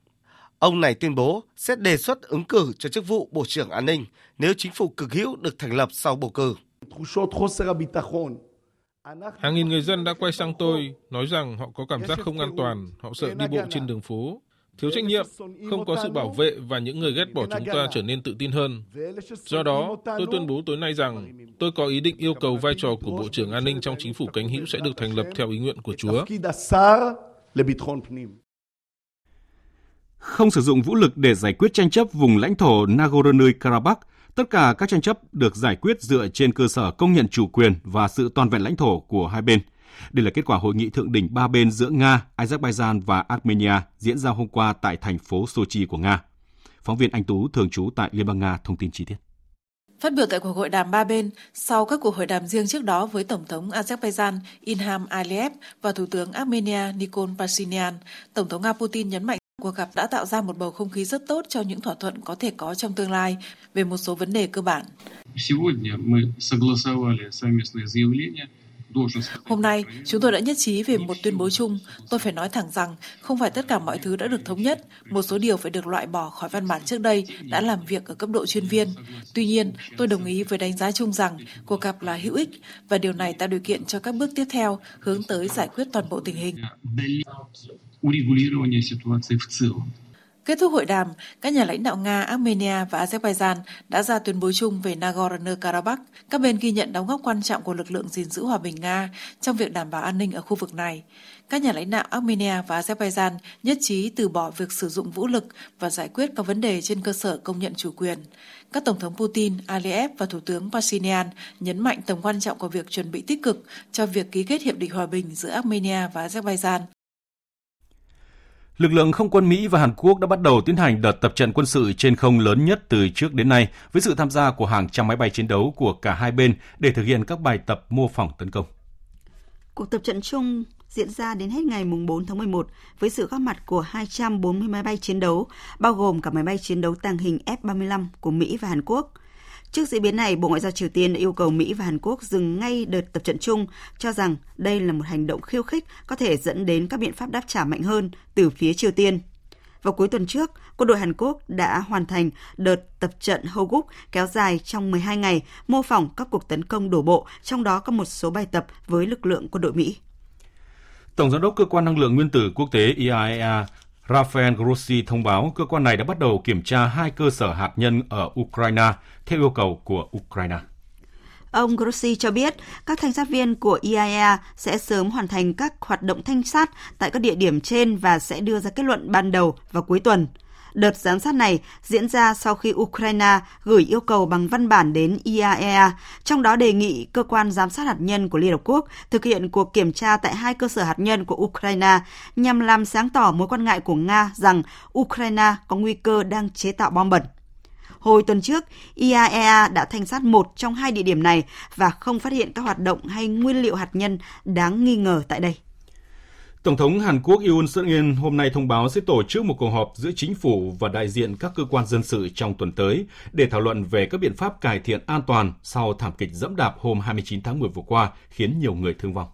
[0.58, 3.86] Ông này tuyên bố sẽ đề xuất ứng cử cho chức vụ Bộ trưởng An
[3.86, 4.04] ninh
[4.38, 6.54] nếu chính phủ cực hữu được thành lập sau bầu cử.
[9.38, 12.38] Hàng nghìn người dân đã quay sang tôi, nói rằng họ có cảm giác không
[12.38, 14.42] an toàn, họ sợ đi bộ trên đường phố,
[14.78, 15.26] thiếu trách nhiệm,
[15.70, 18.36] không có sự bảo vệ và những người ghét bỏ chúng ta trở nên tự
[18.38, 18.82] tin hơn.
[19.44, 22.74] Do đó, tôi tuyên bố tối nay rằng tôi có ý định yêu cầu vai
[22.76, 25.26] trò của Bộ trưởng An ninh trong chính phủ cánh hữu sẽ được thành lập
[25.36, 26.24] theo ý nguyện của Chúa.
[30.18, 33.96] Không sử dụng vũ lực để giải quyết tranh chấp vùng lãnh thổ Nagorno-Karabakh,
[34.34, 37.46] tất cả các tranh chấp được giải quyết dựa trên cơ sở công nhận chủ
[37.46, 39.60] quyền và sự toàn vẹn lãnh thổ của hai bên.
[40.12, 43.74] Đây là kết quả hội nghị thượng đỉnh ba bên giữa Nga, Azerbaijan và Armenia
[43.98, 46.22] diễn ra hôm qua tại thành phố Sochi của Nga.
[46.82, 49.16] Phóng viên Anh Tú thường trú tại Liên bang Nga thông tin chi tiết.
[50.00, 52.84] Phát biểu tại cuộc hội đàm ba bên, sau các cuộc hội đàm riêng trước
[52.84, 57.94] đó với Tổng thống Azerbaijan Ilham Aliyev và Thủ tướng Armenia Nikol Pashinyan,
[58.34, 61.04] Tổng thống Nga Putin nhấn mạnh cuộc gặp đã tạo ra một bầu không khí
[61.04, 63.36] rất tốt cho những thỏa thuận có thể có trong tương lai
[63.74, 64.84] về một số vấn đề cơ bản.
[69.44, 71.78] Hôm nay, chúng tôi đã nhất trí về một tuyên bố chung.
[72.10, 74.86] Tôi phải nói thẳng rằng, không phải tất cả mọi thứ đã được thống nhất.
[75.10, 78.06] Một số điều phải được loại bỏ khỏi văn bản trước đây đã làm việc
[78.06, 78.88] ở cấp độ chuyên viên.
[79.34, 82.50] Tuy nhiên, tôi đồng ý với đánh giá chung rằng cuộc gặp là hữu ích
[82.88, 85.84] và điều này tạo điều kiện cho các bước tiếp theo hướng tới giải quyết
[85.92, 86.56] toàn bộ tình hình.
[90.44, 91.08] Kết thúc hội đàm,
[91.40, 93.56] các nhà lãnh đạo Nga, Armenia và Azerbaijan
[93.88, 95.96] đã ra tuyên bố chung về Nagorno-Karabakh.
[96.30, 98.74] Các bên ghi nhận đóng góp quan trọng của lực lượng gìn giữ hòa bình
[98.80, 99.10] Nga
[99.40, 101.02] trong việc đảm bảo an ninh ở khu vực này.
[101.48, 103.30] Các nhà lãnh đạo Armenia và Azerbaijan
[103.62, 105.46] nhất trí từ bỏ việc sử dụng vũ lực
[105.78, 108.18] và giải quyết các vấn đề trên cơ sở công nhận chủ quyền.
[108.72, 111.26] Các Tổng thống Putin, Aliyev và Thủ tướng Pashinyan
[111.60, 114.62] nhấn mạnh tầm quan trọng của việc chuẩn bị tích cực cho việc ký kết
[114.62, 116.80] hiệp định hòa bình giữa Armenia và Azerbaijan
[118.78, 121.32] Lực lượng không quân Mỹ và Hàn Quốc đã bắt đầu tiến hành đợt tập
[121.34, 124.50] trận quân sự trên không lớn nhất từ trước đến nay với sự tham gia
[124.50, 127.40] của hàng trăm máy bay chiến đấu của cả hai bên để thực hiện các
[127.40, 128.66] bài tập mô phỏng tấn công.
[129.74, 132.66] Cuộc tập trận chung diễn ra đến hết ngày 4 tháng 11
[132.98, 135.46] với sự góp mặt của 240 máy bay chiến đấu,
[135.78, 139.12] bao gồm cả máy bay chiến đấu tàng hình F-35 của Mỹ và Hàn Quốc.
[139.72, 141.98] Trước diễn biến này, Bộ Ngoại giao Triều Tiên đã yêu cầu Mỹ và Hàn
[142.02, 143.66] Quốc dừng ngay đợt tập trận chung,
[143.98, 147.12] cho rằng đây là một hành động khiêu khích có thể dẫn đến các biện
[147.12, 149.20] pháp đáp trả mạnh hơn từ phía Triều Tiên.
[149.82, 153.86] Vào cuối tuần trước, quân đội Hàn Quốc đã hoàn thành đợt tập trận Hoguk
[154.12, 157.78] kéo dài trong 12 ngày, mô phỏng các cuộc tấn công đổ bộ, trong đó
[157.78, 159.96] có một số bài tập với lực lượng quân đội Mỹ.
[161.16, 163.66] Tổng giám đốc cơ quan năng lượng nguyên tử quốc tế IAEA
[164.12, 167.52] Rafael Grossi thông báo cơ quan này đã bắt đầu kiểm tra hai cơ sở
[167.52, 168.92] hạt nhân ở Ukraine
[169.26, 170.56] theo yêu cầu của Ukraine.
[171.50, 172.54] Ông Grossi cho biết
[172.86, 176.70] các thanh sát viên của IAEA sẽ sớm hoàn thành các hoạt động thanh sát
[176.98, 180.00] tại các địa điểm trên và sẽ đưa ra kết luận ban đầu vào cuối
[180.00, 180.26] tuần.
[180.74, 184.92] Đợt giám sát này diễn ra sau khi Ukraine gửi yêu cầu bằng văn bản
[184.92, 185.92] đến IAEA,
[186.24, 189.24] trong đó đề nghị cơ quan giám sát hạt nhân của Liên Hợp Quốc thực
[189.24, 191.98] hiện cuộc kiểm tra tại hai cơ sở hạt nhân của Ukraine
[192.36, 194.62] nhằm làm sáng tỏ mối quan ngại của Nga rằng
[194.98, 197.22] Ukraine có nguy cơ đang chế tạo bom bẩn.
[197.98, 198.64] Hồi tuần trước,
[198.94, 201.42] IAEA đã thanh sát một trong hai địa điểm này
[201.76, 205.22] và không phát hiện các hoạt động hay nguyên liệu hạt nhân đáng nghi ngờ
[205.28, 205.56] tại đây.
[206.62, 209.54] Tổng thống Hàn Quốc Yoon suk yeol hôm nay thông báo sẽ tổ chức một
[209.58, 212.72] cuộc họp giữa chính phủ và đại diện các cơ quan dân sự trong tuần
[212.72, 216.30] tới để thảo luận về các biện pháp cải thiện an toàn sau thảm kịch
[216.32, 219.28] dẫm đạp hôm 29 tháng 10 vừa qua, khiến nhiều người thương vong.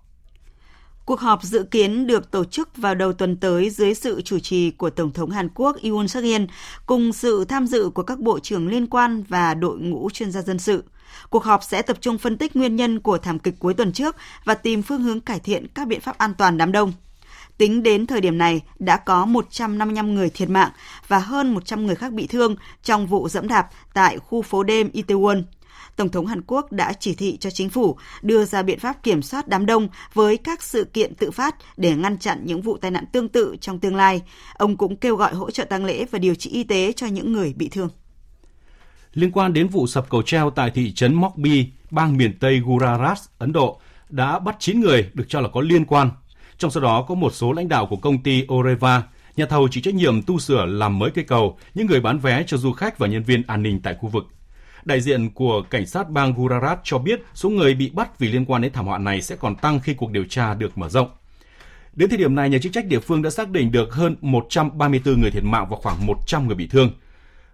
[1.05, 4.71] Cuộc họp dự kiến được tổ chức vào đầu tuần tới dưới sự chủ trì
[4.71, 6.43] của Tổng thống Hàn Quốc Yoon suk yeol
[6.87, 10.43] cùng sự tham dự của các bộ trưởng liên quan và đội ngũ chuyên gia
[10.43, 10.85] dân sự.
[11.31, 14.17] Cuộc họp sẽ tập trung phân tích nguyên nhân của thảm kịch cuối tuần trước
[14.45, 16.93] và tìm phương hướng cải thiện các biện pháp an toàn đám đông.
[17.59, 20.71] Tính đến thời điểm này, đã có 155 người thiệt mạng
[21.09, 24.91] và hơn 100 người khác bị thương trong vụ dẫm đạp tại khu phố đêm
[24.93, 25.43] Itaewon.
[25.97, 29.23] Tổng thống Hàn Quốc đã chỉ thị cho chính phủ đưa ra biện pháp kiểm
[29.23, 32.91] soát đám đông với các sự kiện tự phát để ngăn chặn những vụ tai
[32.91, 34.23] nạn tương tự trong tương lai.
[34.55, 37.33] Ông cũng kêu gọi hỗ trợ tang lễ và điều trị y tế cho những
[37.33, 37.89] người bị thương.
[39.15, 43.17] Liên quan đến vụ sập cầu treo tại thị trấn Mokbi, bang miền Tây Gujarat,
[43.39, 46.11] Ấn Độ, đã bắt 9 người được cho là có liên quan
[46.59, 49.03] trong số đó có một số lãnh đạo của công ty Oreva,
[49.37, 52.45] nhà thầu chịu trách nhiệm tu sửa làm mới cây cầu, những người bán vé
[52.47, 54.25] cho du khách và nhân viên an ninh tại khu vực.
[54.85, 58.45] Đại diện của cảnh sát bang Gujarat cho biết số người bị bắt vì liên
[58.45, 61.09] quan đến thảm họa này sẽ còn tăng khi cuộc điều tra được mở rộng.
[61.93, 65.21] Đến thời điểm này, nhà chức trách địa phương đã xác định được hơn 134
[65.21, 66.91] người thiệt mạng và khoảng 100 người bị thương.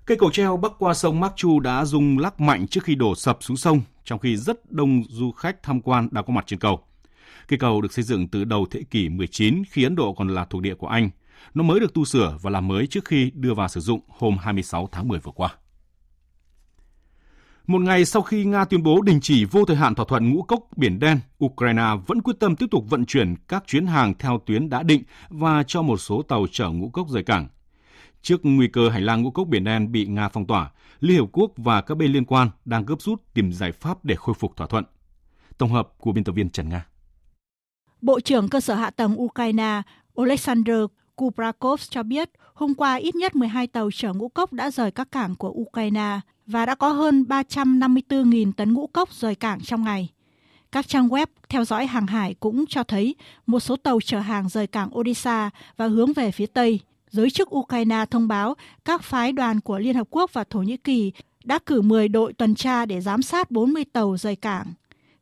[0.06, 3.38] Cây cầu treo bắc qua sông Makchu đã rung lắc mạnh trước khi đổ sập
[3.40, 6.80] xuống sông, trong khi rất đông du khách tham quan đã có mặt trên cầu.
[7.48, 10.44] Cây cầu được xây dựng từ đầu thế kỷ 19 khi Ấn Độ còn là
[10.44, 11.10] thuộc địa của Anh.
[11.54, 14.36] Nó mới được tu sửa và làm mới trước khi đưa vào sử dụng hôm
[14.38, 15.54] 26 tháng 10 vừa qua.
[17.66, 20.42] Một ngày sau khi Nga tuyên bố đình chỉ vô thời hạn thỏa thuận ngũ
[20.42, 24.40] cốc Biển Đen, Ukraine vẫn quyết tâm tiếp tục vận chuyển các chuyến hàng theo
[24.46, 27.48] tuyến đã định và cho một số tàu chở ngũ cốc rời cảng.
[28.22, 30.70] Trước nguy cơ hành lang ngũ cốc Biển Đen bị Nga phong tỏa,
[31.00, 34.14] Liên Hợp Quốc và các bên liên quan đang gấp rút tìm giải pháp để
[34.14, 34.84] khôi phục thỏa thuận.
[35.58, 36.86] Tổng hợp của biên tập viên Trần Nga.
[38.04, 39.82] Bộ trưởng cơ sở hạ tầng Ukraine
[40.20, 40.70] Oleksandr
[41.16, 45.12] Kubrakov cho biết, hôm qua ít nhất 12 tàu chở ngũ cốc đã rời các
[45.12, 50.08] cảng của Ukraine và đã có hơn 354.000 tấn ngũ cốc rời cảng trong ngày.
[50.72, 53.14] Các trang web theo dõi hàng hải cũng cho thấy
[53.46, 56.80] một số tàu chở hàng rời cảng Odessa và hướng về phía Tây.
[57.10, 60.76] Giới chức Ukraine thông báo các phái đoàn của Liên Hợp Quốc và Thổ Nhĩ
[60.76, 61.12] Kỳ
[61.44, 64.72] đã cử 10 đội tuần tra để giám sát 40 tàu rời cảng.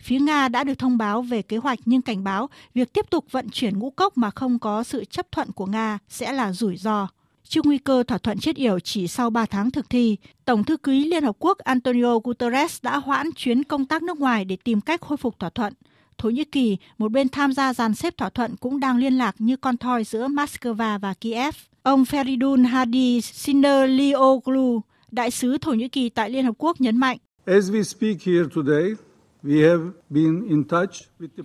[0.02, 3.24] Phía Nga đã được thông báo về kế hoạch nhưng cảnh báo việc tiếp tục
[3.30, 6.76] vận chuyển ngũ cốc mà không có sự chấp thuận của Nga sẽ là rủi
[6.76, 7.08] ro.
[7.48, 10.76] Trước nguy cơ thỏa thuận chết yểu chỉ sau 3 tháng thực thi, Tổng thư
[10.76, 14.80] ký Liên Hợp Quốc Antonio Guterres đã hoãn chuyến công tác nước ngoài để tìm
[14.80, 15.72] cách khôi phục thỏa thuận.
[16.18, 19.34] Thổ Nhĩ Kỳ, một bên tham gia dàn xếp thỏa thuận cũng đang liên lạc
[19.38, 21.54] như con thoi giữa Moscow và Kiev.
[21.82, 24.80] Ông Feridun Hadi Sinerlioglu,
[25.10, 27.18] đại sứ Thổ Nhĩ Kỳ tại Liên Hợp Quốc nhấn mạnh.
[27.46, 28.94] As we speak here today,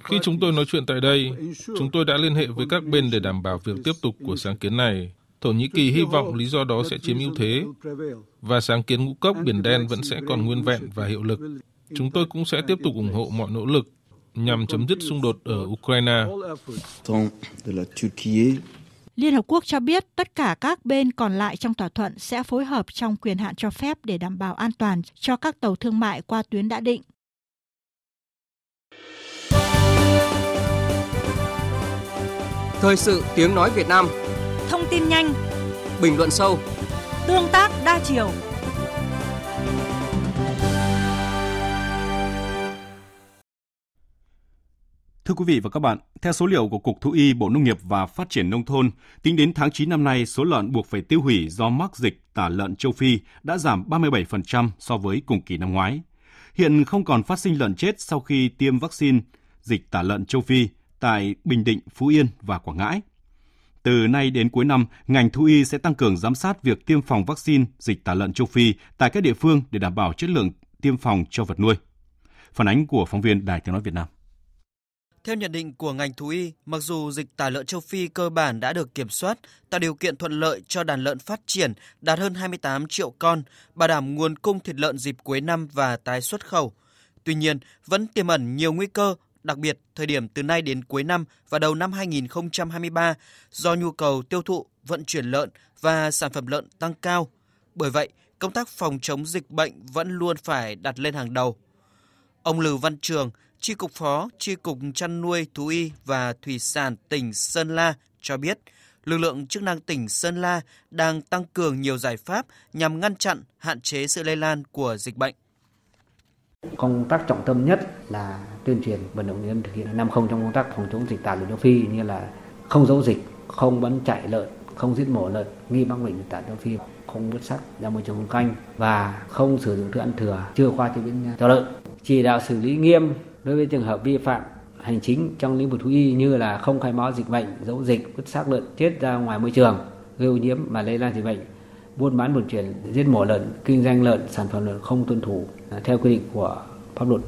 [0.03, 1.31] khi chúng tôi nói chuyện tại đây,
[1.65, 4.35] chúng tôi đã liên hệ với các bên để đảm bảo việc tiếp tục của
[4.35, 5.11] sáng kiến này.
[5.41, 7.63] Thổ Nhĩ Kỳ hy vọng lý do đó sẽ chiếm ưu thế
[8.41, 11.39] và sáng kiến ngũ cốc Biển Đen vẫn sẽ còn nguyên vẹn và hiệu lực.
[11.95, 13.87] Chúng tôi cũng sẽ tiếp tục ủng hộ mọi nỗ lực
[14.33, 16.25] nhằm chấm dứt xung đột ở Ukraine.
[19.15, 22.43] Liên Hợp Quốc cho biết tất cả các bên còn lại trong thỏa thuận sẽ
[22.43, 25.75] phối hợp trong quyền hạn cho phép để đảm bảo an toàn cho các tàu
[25.75, 27.01] thương mại qua tuyến đã định.
[32.81, 34.07] Thời sự tiếng nói Việt Nam.
[34.69, 35.33] Thông tin nhanh.
[36.01, 36.59] Bình luận sâu.
[37.27, 38.29] Tương tác đa chiều.
[45.25, 47.63] Thưa quý vị và các bạn, theo số liệu của Cục Thú y Bộ Nông
[47.63, 48.91] nghiệp và Phát triển Nông thôn,
[49.23, 52.21] tính đến tháng 9 năm nay, số lợn buộc phải tiêu hủy do mắc dịch
[52.33, 56.01] tả lợn châu Phi đã giảm 37% so với cùng kỳ năm ngoái.
[56.57, 59.19] Hiện không còn phát sinh lợn chết sau khi tiêm vaccine
[59.61, 63.01] dịch tả lợn châu Phi tại Bình Định, Phú Yên và Quảng Ngãi.
[63.83, 67.01] Từ nay đến cuối năm, ngành thú y sẽ tăng cường giám sát việc tiêm
[67.01, 70.29] phòng vaccine dịch tả lợn châu Phi tại các địa phương để đảm bảo chất
[70.29, 70.51] lượng
[70.81, 71.75] tiêm phòng cho vật nuôi.
[72.53, 74.07] Phản ánh của phóng viên Đài Tiếng Nói Việt Nam.
[75.27, 78.29] Theo nhận định của ngành thú y, mặc dù dịch tả lợn châu Phi cơ
[78.29, 81.73] bản đã được kiểm soát, tạo điều kiện thuận lợi cho đàn lợn phát triển
[82.01, 83.43] đạt hơn 28 triệu con,
[83.75, 86.73] bảo đảm nguồn cung thịt lợn dịp cuối năm và tái xuất khẩu.
[87.23, 90.83] Tuy nhiên, vẫn tiềm ẩn nhiều nguy cơ đặc biệt thời điểm từ nay đến
[90.83, 93.13] cuối năm và đầu năm 2023
[93.51, 95.49] do nhu cầu tiêu thụ, vận chuyển lợn
[95.81, 97.27] và sản phẩm lợn tăng cao.
[97.75, 98.09] Bởi vậy,
[98.39, 101.57] công tác phòng chống dịch bệnh vẫn luôn phải đặt lên hàng đầu.
[102.43, 106.59] Ông Lưu Văn Trường, Tri cục Phó Tri cục Chăn nuôi Thú y và Thủy
[106.59, 108.59] sản tỉnh Sơn La cho biết,
[109.05, 113.15] lực lượng chức năng tỉnh Sơn La đang tăng cường nhiều giải pháp nhằm ngăn
[113.15, 115.35] chặn, hạn chế sự lây lan của dịch bệnh.
[116.77, 117.79] Công tác trọng tâm nhất
[118.09, 120.87] là tuyên truyền vận động nhân dân thực hiện năm không trong công tác phòng
[120.91, 122.29] chống dịch tả lợn châu Phi như là
[122.69, 126.41] không giấu dịch, không bắn chạy lợn, không giết mổ lợn nghi mắc bệnh tả
[126.41, 126.77] tả châu Phi,
[127.07, 130.69] không vứt sắt ra môi trường canh và không sử dụng thức ăn thừa chưa
[130.69, 131.65] qua chế biến cho lợn.
[132.03, 133.13] Chỉ đạo xử lý nghiêm
[133.43, 134.41] đối với trường hợp vi phạm
[134.81, 137.83] hành chính trong lĩnh vực thú y như là không khai báo dịch bệnh, giấu
[137.83, 139.79] dịch, vứt xác lợn chết ra ngoài môi trường,
[140.17, 141.39] gây ô nhiễm và lây lan dịch bệnh,
[141.95, 145.21] buôn bán vận chuyển giết mổ lợn, kinh doanh lợn, sản phẩm lợn không tuân
[145.21, 146.63] thủ à, theo quy định của
[146.95, 147.21] pháp luật.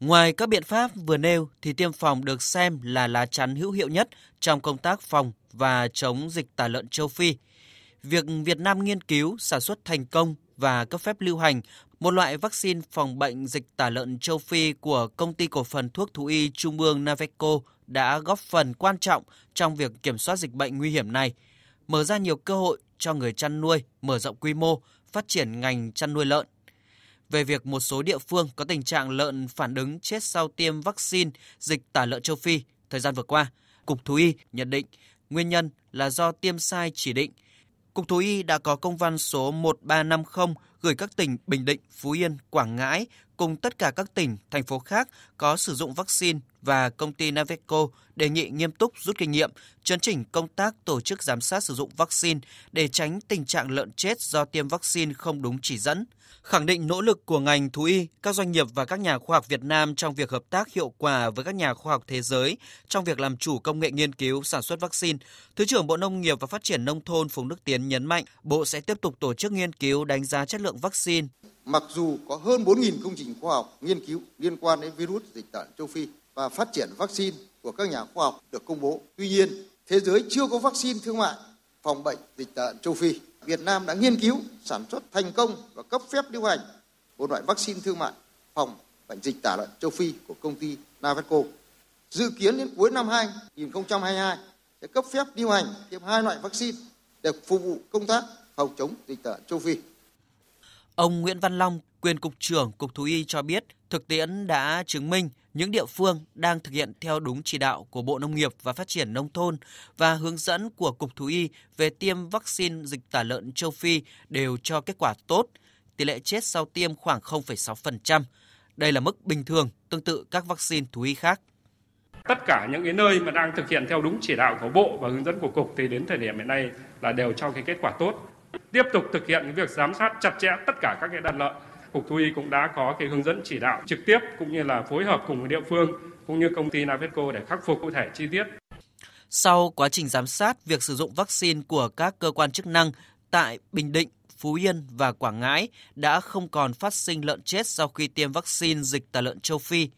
[0.00, 3.70] Ngoài các biện pháp vừa nêu thì tiêm phòng được xem là lá chắn hữu
[3.70, 4.08] hiệu nhất
[4.40, 7.36] trong công tác phòng và chống dịch tả lợn châu Phi.
[8.02, 11.60] Việc Việt Nam nghiên cứu, sản xuất thành công và cấp phép lưu hành
[12.04, 15.90] một loại vaccine phòng bệnh dịch tả lợn châu Phi của công ty cổ phần
[15.90, 19.22] thuốc thú y Trung ương Naveco đã góp phần quan trọng
[19.54, 21.34] trong việc kiểm soát dịch bệnh nguy hiểm này,
[21.88, 24.82] mở ra nhiều cơ hội cho người chăn nuôi mở rộng quy mô,
[25.12, 26.46] phát triển ngành chăn nuôi lợn.
[27.30, 30.80] Về việc một số địa phương có tình trạng lợn phản ứng chết sau tiêm
[30.80, 33.52] vaccine dịch tả lợn châu Phi thời gian vừa qua,
[33.86, 34.86] Cục Thú y nhận định
[35.30, 37.32] nguyên nhân là do tiêm sai chỉ định.
[37.94, 42.10] Cục Thú y đã có công văn số 1350 gửi các tỉnh Bình Định, Phú
[42.10, 46.38] Yên, Quảng Ngãi cùng tất cả các tỉnh, thành phố khác có sử dụng vaccine
[46.64, 49.50] và công ty Naveco đề nghị nghiêm túc rút kinh nghiệm,
[49.84, 52.40] chấn chỉnh công tác tổ chức giám sát sử dụng vaccine
[52.72, 56.04] để tránh tình trạng lợn chết do tiêm vaccine không đúng chỉ dẫn.
[56.42, 59.36] Khẳng định nỗ lực của ngành thú y, các doanh nghiệp và các nhà khoa
[59.36, 62.22] học Việt Nam trong việc hợp tác hiệu quả với các nhà khoa học thế
[62.22, 62.56] giới
[62.88, 65.18] trong việc làm chủ công nghệ nghiên cứu sản xuất vaccine,
[65.56, 68.24] Thứ trưởng Bộ Nông nghiệp và Phát triển Nông thôn Phùng Đức Tiến nhấn mạnh,
[68.42, 71.28] Bộ sẽ tiếp tục tổ chức nghiên cứu đánh giá chất lượng vaccine.
[71.64, 75.22] Mặc dù có hơn 4.000 công trình khoa học nghiên cứu liên quan đến virus
[75.34, 78.80] dịch tả châu Phi và phát triển vaccine của các nhà khoa học được công
[78.80, 79.48] bố, tuy nhiên
[79.86, 81.34] thế giới chưa có vaccine thương mại
[81.82, 83.20] phòng bệnh dịch tả châu Phi.
[83.44, 86.58] Việt Nam đã nghiên cứu, sản xuất thành công và cấp phép lưu hành
[87.18, 88.12] một loại vaccine thương mại
[88.54, 88.76] phòng
[89.08, 91.36] bệnh dịch tả lợn châu Phi của công ty Navetco.
[92.10, 94.38] Dự kiến đến cuối năm 2022
[94.80, 96.78] sẽ cấp phép lưu hành thêm hai loại vaccine
[97.22, 98.24] để phục vụ công tác
[98.56, 99.76] phòng chống dịch tả châu Phi.
[100.94, 103.64] Ông Nguyễn Văn Long, quyền cục trưởng Cục Thú y cho biết,
[103.94, 107.86] thực tiễn đã chứng minh những địa phương đang thực hiện theo đúng chỉ đạo
[107.90, 109.56] của Bộ Nông nghiệp và Phát triển Nông thôn
[109.98, 114.02] và hướng dẫn của Cục Thú y về tiêm vaccine dịch tả lợn châu Phi
[114.28, 115.46] đều cho kết quả tốt,
[115.96, 118.22] tỷ lệ chết sau tiêm khoảng 0,6%.
[118.76, 121.40] Đây là mức bình thường, tương tự các vaccine thú y khác.
[122.28, 124.98] Tất cả những cái nơi mà đang thực hiện theo đúng chỉ đạo của Bộ
[125.00, 126.70] và hướng dẫn của Cục thì đến thời điểm hiện nay
[127.00, 128.14] là đều cho cái kết quả tốt.
[128.72, 131.38] Tiếp tục thực hiện cái việc giám sát chặt chẽ tất cả các cái đàn
[131.38, 131.52] lợn
[131.94, 134.62] Cục Thú y cũng đã có cái hướng dẫn chỉ đạo trực tiếp cũng như
[134.62, 135.92] là phối hợp cùng với địa phương
[136.26, 138.44] cũng như công ty Navetco để khắc phục cụ thể chi tiết.
[139.30, 142.92] Sau quá trình giám sát việc sử dụng vaccine của các cơ quan chức năng
[143.30, 147.66] tại Bình Định, Phú Yên và Quảng Ngãi đã không còn phát sinh lợn chết
[147.66, 149.88] sau khi tiêm vaccine dịch tả lợn châu Phi.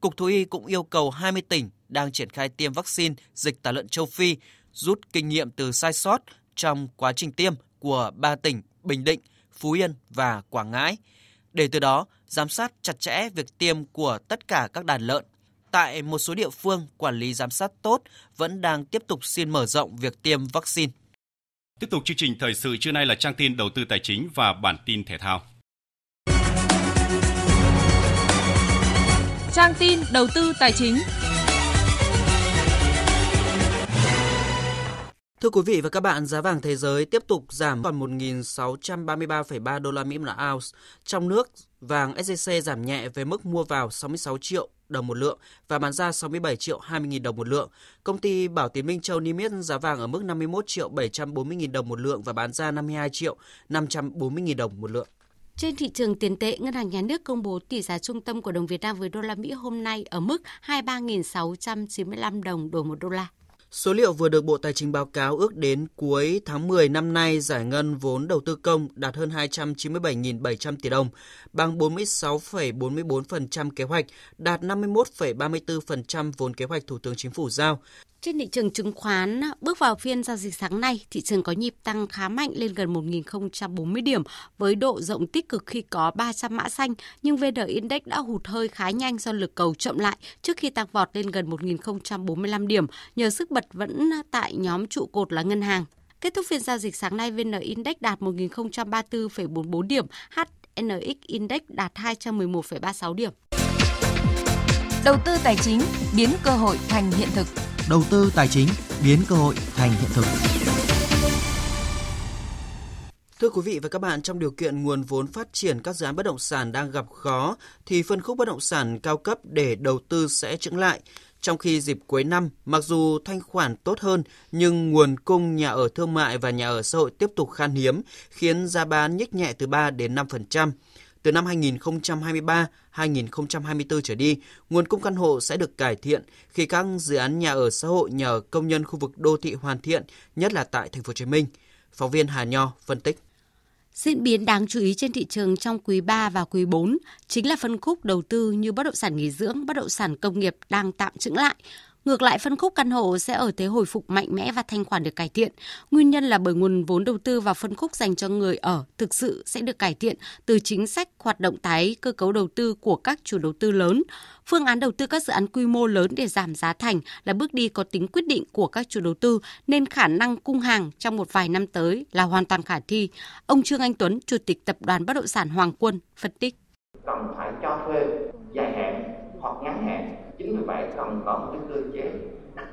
[0.00, 3.72] Cục Thú y cũng yêu cầu 20 tỉnh đang triển khai tiêm vaccine dịch tả
[3.72, 4.36] lợn châu Phi
[4.72, 6.22] rút kinh nghiệm từ sai sót
[6.54, 9.20] trong quá trình tiêm của ba tỉnh Bình Định,
[9.52, 10.96] Phú Yên và Quảng Ngãi–
[11.52, 15.24] để từ đó giám sát chặt chẽ việc tiêm của tất cả các đàn lợn.
[15.70, 18.02] Tại một số địa phương, quản lý giám sát tốt
[18.36, 20.92] vẫn đang tiếp tục xin mở rộng việc tiêm vaccine.
[21.80, 24.28] Tiếp tục chương trình thời sự trưa nay là trang tin đầu tư tài chính
[24.34, 25.42] và bản tin thể thao.
[29.52, 30.98] Trang tin đầu tư tài chính.
[35.42, 39.82] Thưa quý vị và các bạn, giá vàng thế giới tiếp tục giảm còn 1.633,3
[39.82, 40.66] đô la Mỹ một ounce.
[41.04, 45.38] Trong nước, vàng SJC giảm nhẹ về mức mua vào 66 triệu đồng một lượng
[45.68, 47.70] và bán ra 67 triệu 20 nghìn đồng một lượng.
[48.04, 51.56] Công ty Bảo Tín Minh Châu niêm yết giá vàng ở mức 51 triệu 740
[51.56, 53.36] nghìn đồng một lượng và bán ra 52 triệu
[53.68, 55.08] 540 nghìn đồng một lượng.
[55.56, 58.42] Trên thị trường tiền tệ, Ngân hàng Nhà nước công bố tỷ giá trung tâm
[58.42, 62.84] của đồng Việt Nam với đô la Mỹ hôm nay ở mức 23.695 đồng đổi
[62.84, 63.28] một đô la.
[63.72, 67.12] Số liệu vừa được Bộ Tài chính báo cáo ước đến cuối tháng 10 năm
[67.12, 71.08] nay giải ngân vốn đầu tư công đạt hơn 297.700 tỷ đồng,
[71.52, 74.06] bằng 46,44% kế hoạch,
[74.38, 77.82] đạt 51,34% vốn kế hoạch Thủ tướng Chính phủ giao.
[78.22, 81.52] Trên thị trường chứng khoán, bước vào phiên giao dịch sáng nay, thị trường có
[81.52, 84.22] nhịp tăng khá mạnh lên gần 1.040 điểm
[84.58, 88.46] với độ rộng tích cực khi có 300 mã xanh, nhưng VN Index đã hụt
[88.46, 92.66] hơi khá nhanh do lực cầu chậm lại trước khi tăng vọt lên gần 1.045
[92.66, 95.84] điểm nhờ sức bật vẫn tại nhóm trụ cột là ngân hàng.
[96.20, 100.06] Kết thúc phiên giao dịch sáng nay, VN Index đạt 1.034,44 điểm,
[100.36, 103.30] HNX Index đạt 211,36 điểm.
[105.04, 105.80] Đầu tư tài chính
[106.16, 107.46] biến cơ hội thành hiện thực
[107.92, 108.68] đầu tư tài chính
[109.04, 110.24] biến cơ hội thành hiện thực.
[113.40, 116.06] Thưa quý vị và các bạn, trong điều kiện nguồn vốn phát triển các dự
[116.06, 119.38] án bất động sản đang gặp khó thì phân khúc bất động sản cao cấp
[119.44, 121.00] để đầu tư sẽ chững lại.
[121.40, 124.22] Trong khi dịp cuối năm, mặc dù thanh khoản tốt hơn,
[124.52, 127.74] nhưng nguồn cung nhà ở thương mại và nhà ở xã hội tiếp tục khan
[127.74, 130.70] hiếm, khiến giá bán nhích nhẹ từ 3 đến 5%.
[131.22, 134.36] Từ năm 2023-2024 trở đi,
[134.70, 137.88] nguồn cung căn hộ sẽ được cải thiện khi các dự án nhà ở xã
[137.88, 140.02] hội nhờ công nhân khu vực đô thị hoàn thiện,
[140.36, 141.46] nhất là tại thành phố Hồ Chí Minh.
[141.92, 143.18] Phóng viên Hà Nho phân tích.
[143.94, 146.98] Diễn biến đáng chú ý trên thị trường trong quý 3 và quý 4
[147.28, 150.16] chính là phân khúc đầu tư như bất động sản nghỉ dưỡng, bất động sản
[150.16, 151.54] công nghiệp đang tạm chững lại.
[152.04, 154.84] Ngược lại, phân khúc căn hộ sẽ ở thế hồi phục mạnh mẽ và thanh
[154.84, 155.52] khoản được cải thiện.
[155.90, 158.84] Nguyên nhân là bởi nguồn vốn đầu tư vào phân khúc dành cho người ở
[158.98, 162.48] thực sự sẽ được cải thiện từ chính sách hoạt động tái cơ cấu đầu
[162.54, 164.02] tư của các chủ đầu tư lớn.
[164.46, 167.32] Phương án đầu tư các dự án quy mô lớn để giảm giá thành là
[167.32, 170.60] bước đi có tính quyết định của các chủ đầu tư nên khả năng cung
[170.60, 173.08] hàng trong một vài năm tới là hoàn toàn khả thi.
[173.46, 176.54] Ông Trương Anh Tuấn, Chủ tịch Tập đoàn Bất động sản Hoàng Quân phân tích.
[177.06, 178.06] Cần phải cho thuê
[178.52, 179.04] dài hạn
[179.40, 181.71] hoặc ngắn hạn chính vì vậy cần có một cái cơ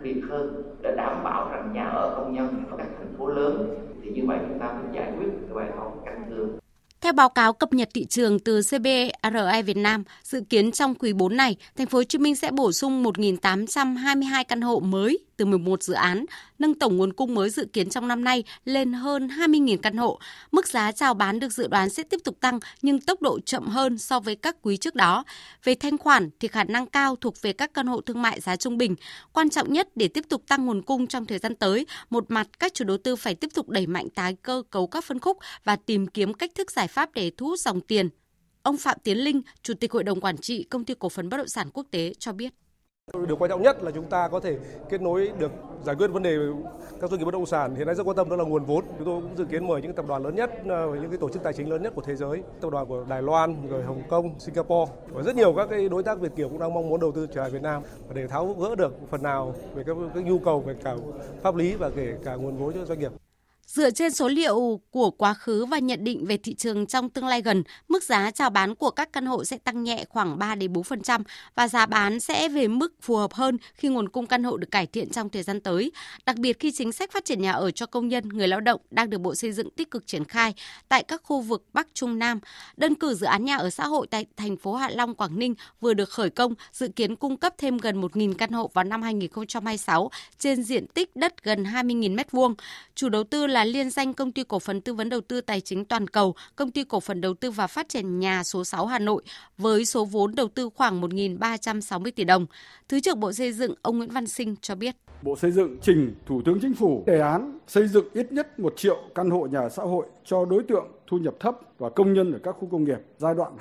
[0.04, 3.76] biệt hơn để đảm bảo rằng nhà ở công nhân ở các thành phố lớn.
[4.04, 6.59] Thì như vậy chúng ta mới giải quyết cái bài toán căn cước
[7.02, 11.14] theo báo cáo cập nhật thị trường từ CBRE Việt Nam, dự kiến trong quý
[11.14, 15.46] 4 này, thành phố Hồ Chí Minh sẽ bổ sung 1.822 căn hộ mới từ
[15.46, 16.26] 11 dự án,
[16.60, 20.20] nâng tổng nguồn cung mới dự kiến trong năm nay lên hơn 20.000 căn hộ.
[20.52, 23.68] Mức giá chào bán được dự đoán sẽ tiếp tục tăng nhưng tốc độ chậm
[23.68, 25.24] hơn so với các quý trước đó.
[25.64, 28.56] Về thanh khoản thì khả năng cao thuộc về các căn hộ thương mại giá
[28.56, 28.96] trung bình.
[29.34, 32.48] Quan trọng nhất để tiếp tục tăng nguồn cung trong thời gian tới, một mặt
[32.60, 35.38] các chủ đầu tư phải tiếp tục đẩy mạnh tái cơ cấu các phân khúc
[35.64, 38.10] và tìm kiếm cách thức giải pháp để thu hút dòng tiền.
[38.64, 41.38] Ông Phạm Tiến Linh, Chủ tịch Hội đồng Quản trị Công ty Cổ phần Bất
[41.38, 42.54] động sản Quốc tế cho biết.
[43.28, 44.58] Điều quan trọng nhất là chúng ta có thể
[44.90, 45.52] kết nối được
[45.86, 46.38] giải quyết vấn đề
[47.02, 48.86] các doanh nghiệp bất động sản hiện nay rất quan tâm đó là nguồn vốn.
[48.98, 51.30] Chúng tôi cũng dự kiến mời những tập đoàn lớn nhất, ờ, những cái tổ
[51.30, 54.04] chức tài chính lớn nhất của thế giới, tập đoàn của Đài Loan, rồi Hồng
[54.10, 57.00] Kông, Singapore và rất nhiều các cái đối tác Việt kiều cũng đang mong muốn
[57.00, 57.84] đầu tư trở lại Việt Nam
[58.14, 60.96] để tháo gỡ được phần nào về các, các nhu cầu về cả
[61.44, 63.12] pháp lý và kể cả nguồn vốn cho doanh nghiệp.
[63.70, 67.28] Dựa trên số liệu của quá khứ và nhận định về thị trường trong tương
[67.28, 70.56] lai gần, mức giá chào bán của các căn hộ sẽ tăng nhẹ khoảng 3
[70.56, 71.24] đến 4%
[71.56, 74.72] và giá bán sẽ về mức phù hợp hơn khi nguồn cung căn hộ được
[74.72, 75.92] cải thiện trong thời gian tới,
[76.26, 78.82] đặc biệt khi chính sách phát triển nhà ở cho công nhân, người lao động
[78.92, 80.54] đang được Bộ Xây dựng tích cực triển khai
[80.90, 82.40] tại các khu vực Bắc Trung Nam.
[82.78, 85.56] Đơn cử dự án nhà ở xã hội tại thành phố Hạ Long, Quảng Ninh
[85.82, 89.02] vừa được khởi công, dự kiến cung cấp thêm gần 1.000 căn hộ vào năm
[89.02, 92.54] 2026 trên diện tích đất gần 20.000 m2.
[92.96, 95.42] Chủ đầu tư là là liên danh công ty cổ phần tư vấn đầu tư
[95.42, 98.64] tài chính toàn cầu, công ty cổ phần đầu tư và phát triển nhà số
[98.64, 99.24] 6 Hà Nội
[99.58, 102.46] với số vốn đầu tư khoảng 1.360 tỷ đồng.
[102.90, 104.96] Thứ trưởng Bộ Xây dựng ông Nguyễn Văn Sinh cho biết.
[105.22, 108.74] Bộ Xây dựng trình Thủ tướng Chính phủ đề án xây dựng ít nhất 1
[108.78, 112.32] triệu căn hộ nhà xã hội cho đối tượng thu nhập thấp và công nhân
[112.32, 113.52] ở các khu công nghiệp giai đoạn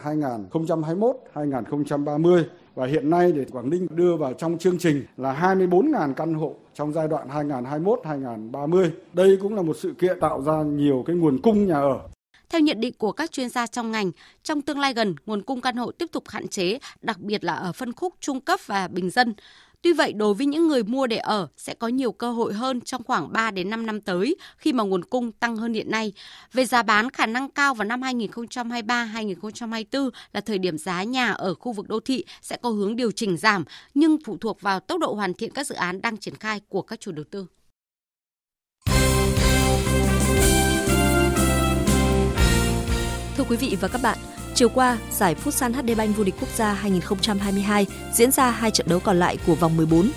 [1.34, 2.44] 2021-2030
[2.78, 6.54] và hiện nay để Quảng Ninh đưa vào trong chương trình là 24.000 căn hộ
[6.74, 8.90] trong giai đoạn 2021-2030.
[9.12, 12.00] Đây cũng là một sự kiện tạo ra nhiều cái nguồn cung nhà ở.
[12.48, 14.10] Theo nhận định của các chuyên gia trong ngành,
[14.42, 17.54] trong tương lai gần, nguồn cung căn hộ tiếp tục hạn chế, đặc biệt là
[17.54, 19.34] ở phân khúc trung cấp và bình dân.
[19.82, 22.80] Tuy vậy, đối với những người mua để ở sẽ có nhiều cơ hội hơn
[22.80, 26.12] trong khoảng 3 đến 5 năm tới khi mà nguồn cung tăng hơn hiện nay.
[26.52, 31.54] Về giá bán, khả năng cao vào năm 2023-2024 là thời điểm giá nhà ở
[31.54, 33.64] khu vực đô thị sẽ có hướng điều chỉnh giảm,
[33.94, 36.82] nhưng phụ thuộc vào tốc độ hoàn thiện các dự án đang triển khai của
[36.82, 37.46] các chủ đầu tư.
[43.36, 44.18] Thưa quý vị và các bạn,
[44.58, 48.86] Chiều qua, giải Futsal HD Bank vô địch quốc gia 2022 diễn ra hai trận
[48.88, 50.10] đấu còn lại của vòng 14.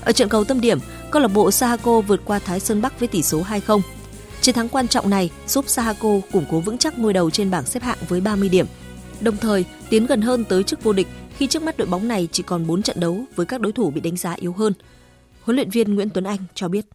[0.00, 0.78] Ở trận cầu tâm điểm,
[1.10, 3.80] câu lạc bộ Sahako vượt qua Thái Sơn Bắc với tỷ số 2-0.
[4.40, 7.66] Chiến thắng quan trọng này giúp Sahako củng cố vững chắc ngôi đầu trên bảng
[7.66, 8.66] xếp hạng với 30 điểm.
[9.20, 12.28] Đồng thời, tiến gần hơn tới chức vô địch khi trước mắt đội bóng này
[12.32, 14.72] chỉ còn 4 trận đấu với các đối thủ bị đánh giá yếu hơn.
[15.42, 16.86] Huấn luyện viên Nguyễn Tuấn Anh cho biết.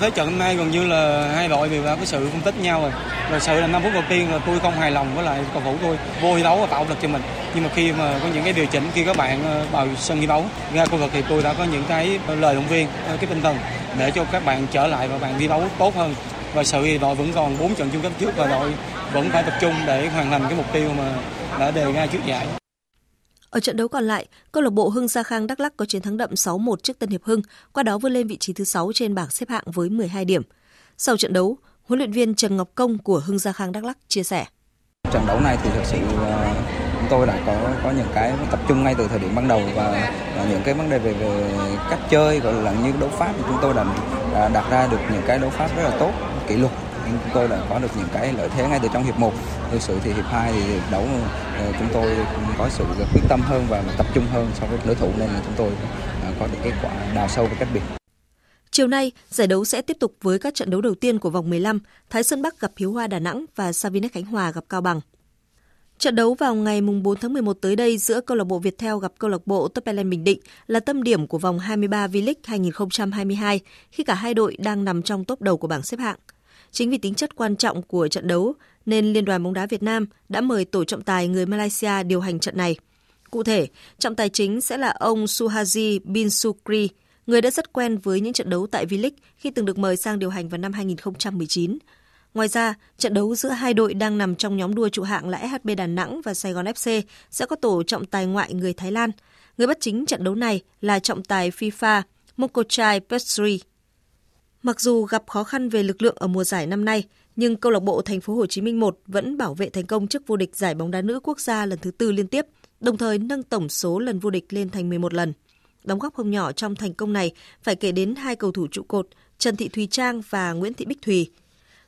[0.00, 2.54] Thế trận hôm nay gần như là hai đội đều đã có sự phân tích
[2.60, 2.90] nhau rồi.
[3.30, 5.62] Rồi sự là 5 phút đầu tiên là tôi không hài lòng với lại cầu
[5.64, 7.22] thủ tôi vô thi đấu và tạo lực cho mình.
[7.54, 10.20] Nhưng mà khi mà có những cái điều chỉnh khi các bạn ờ, vào sân
[10.20, 10.44] thi đấu
[10.74, 13.26] ra khu vực thì tôi đã có những cái ờ, lời động viên, ờ, cái
[13.26, 13.56] tinh thần
[13.98, 16.14] để cho các bạn trở lại và bạn thi đấu tốt hơn.
[16.54, 18.72] Và sự thì đội vẫn còn 4 trận chung kết trước và đội
[19.12, 21.04] vẫn phải tập trung để hoàn thành cái mục tiêu mà
[21.58, 22.59] đã đề ra trước giải.
[23.50, 26.02] Ở trận đấu còn lại, câu lạc bộ Hưng Gia Khang Đắk Lắk có chiến
[26.02, 27.42] thắng đậm 6-1 trước Tân Hiệp Hưng,
[27.72, 30.42] qua đó vươn lên vị trí thứ 6 trên bảng xếp hạng với 12 điểm.
[30.98, 33.98] Sau trận đấu, huấn luyện viên Trần Ngọc Công của Hưng Gia Khang Đắk Lắk
[34.08, 34.46] chia sẻ.
[35.12, 36.54] Trận đấu này thì thực sự ờ,
[36.94, 39.62] chúng tôi đã có có những cái tập trung ngay từ thời điểm ban đầu
[39.74, 41.50] và, và những cái vấn đề về về
[41.90, 43.84] cách chơi gọi là như đấu pháp thì chúng tôi đã,
[44.32, 46.12] đã đặt ra được những cái đấu pháp rất là tốt,
[46.48, 46.72] kỷ luật
[47.24, 49.32] chúng tôi đã có được những cái lợi thế ngay từ trong hiệp 1
[49.70, 51.06] thực sự thì hiệp 2 thì đấu
[51.58, 52.16] ờ, chúng tôi
[52.58, 52.84] có sự
[53.14, 55.70] quyết tâm hơn và tập trung hơn so với đối thủ nên là chúng tôi
[56.22, 57.82] ờ, có được kết quả đào sâu và cách biệt.
[58.70, 61.50] Chiều nay, giải đấu sẽ tiếp tục với các trận đấu đầu tiên của vòng
[61.50, 61.80] 15,
[62.10, 65.00] Thái Sơn Bắc gặp Hiếu Hoa Đà Nẵng và Savinex Khánh Hòa gặp Cao Bằng.
[65.98, 69.12] Trận đấu vào ngày 4 tháng 11 tới đây giữa câu lạc bộ Viettel gặp
[69.18, 74.04] câu lạc bộ Topelen Bình Định là tâm điểm của vòng 23 V-League 2022 khi
[74.04, 76.16] cả hai đội đang nằm trong top đầu của bảng xếp hạng.
[76.72, 78.54] Chính vì tính chất quan trọng của trận đấu
[78.86, 82.20] nên Liên đoàn bóng đá Việt Nam đã mời tổ trọng tài người Malaysia điều
[82.20, 82.76] hành trận này.
[83.30, 83.66] Cụ thể,
[83.98, 86.88] trọng tài chính sẽ là ông Suhaji bin Sukri,
[87.26, 90.18] người đã rất quen với những trận đấu tại V-League khi từng được mời sang
[90.18, 91.78] điều hành vào năm 2019.
[92.34, 95.48] Ngoài ra, trận đấu giữa hai đội đang nằm trong nhóm đua trụ hạng là
[95.48, 98.92] SHB Đà Nẵng và Sài Gòn FC sẽ có tổ trọng tài ngoại người Thái
[98.92, 99.10] Lan.
[99.58, 102.02] Người bắt chính trận đấu này là trọng tài FIFA
[102.36, 103.60] Mokochai Pestri.
[104.62, 107.04] Mặc dù gặp khó khăn về lực lượng ở mùa giải năm nay,
[107.36, 110.08] nhưng câu lạc bộ Thành phố Hồ Chí Minh 1 vẫn bảo vệ thành công
[110.08, 112.46] chức vô địch giải bóng đá nữ quốc gia lần thứ tư liên tiếp,
[112.80, 115.32] đồng thời nâng tổng số lần vô địch lên thành 11 lần.
[115.84, 117.32] Đóng góp không nhỏ trong thành công này
[117.62, 119.08] phải kể đến hai cầu thủ trụ cột
[119.38, 121.30] Trần Thị Thùy Trang và Nguyễn Thị Bích Thùy.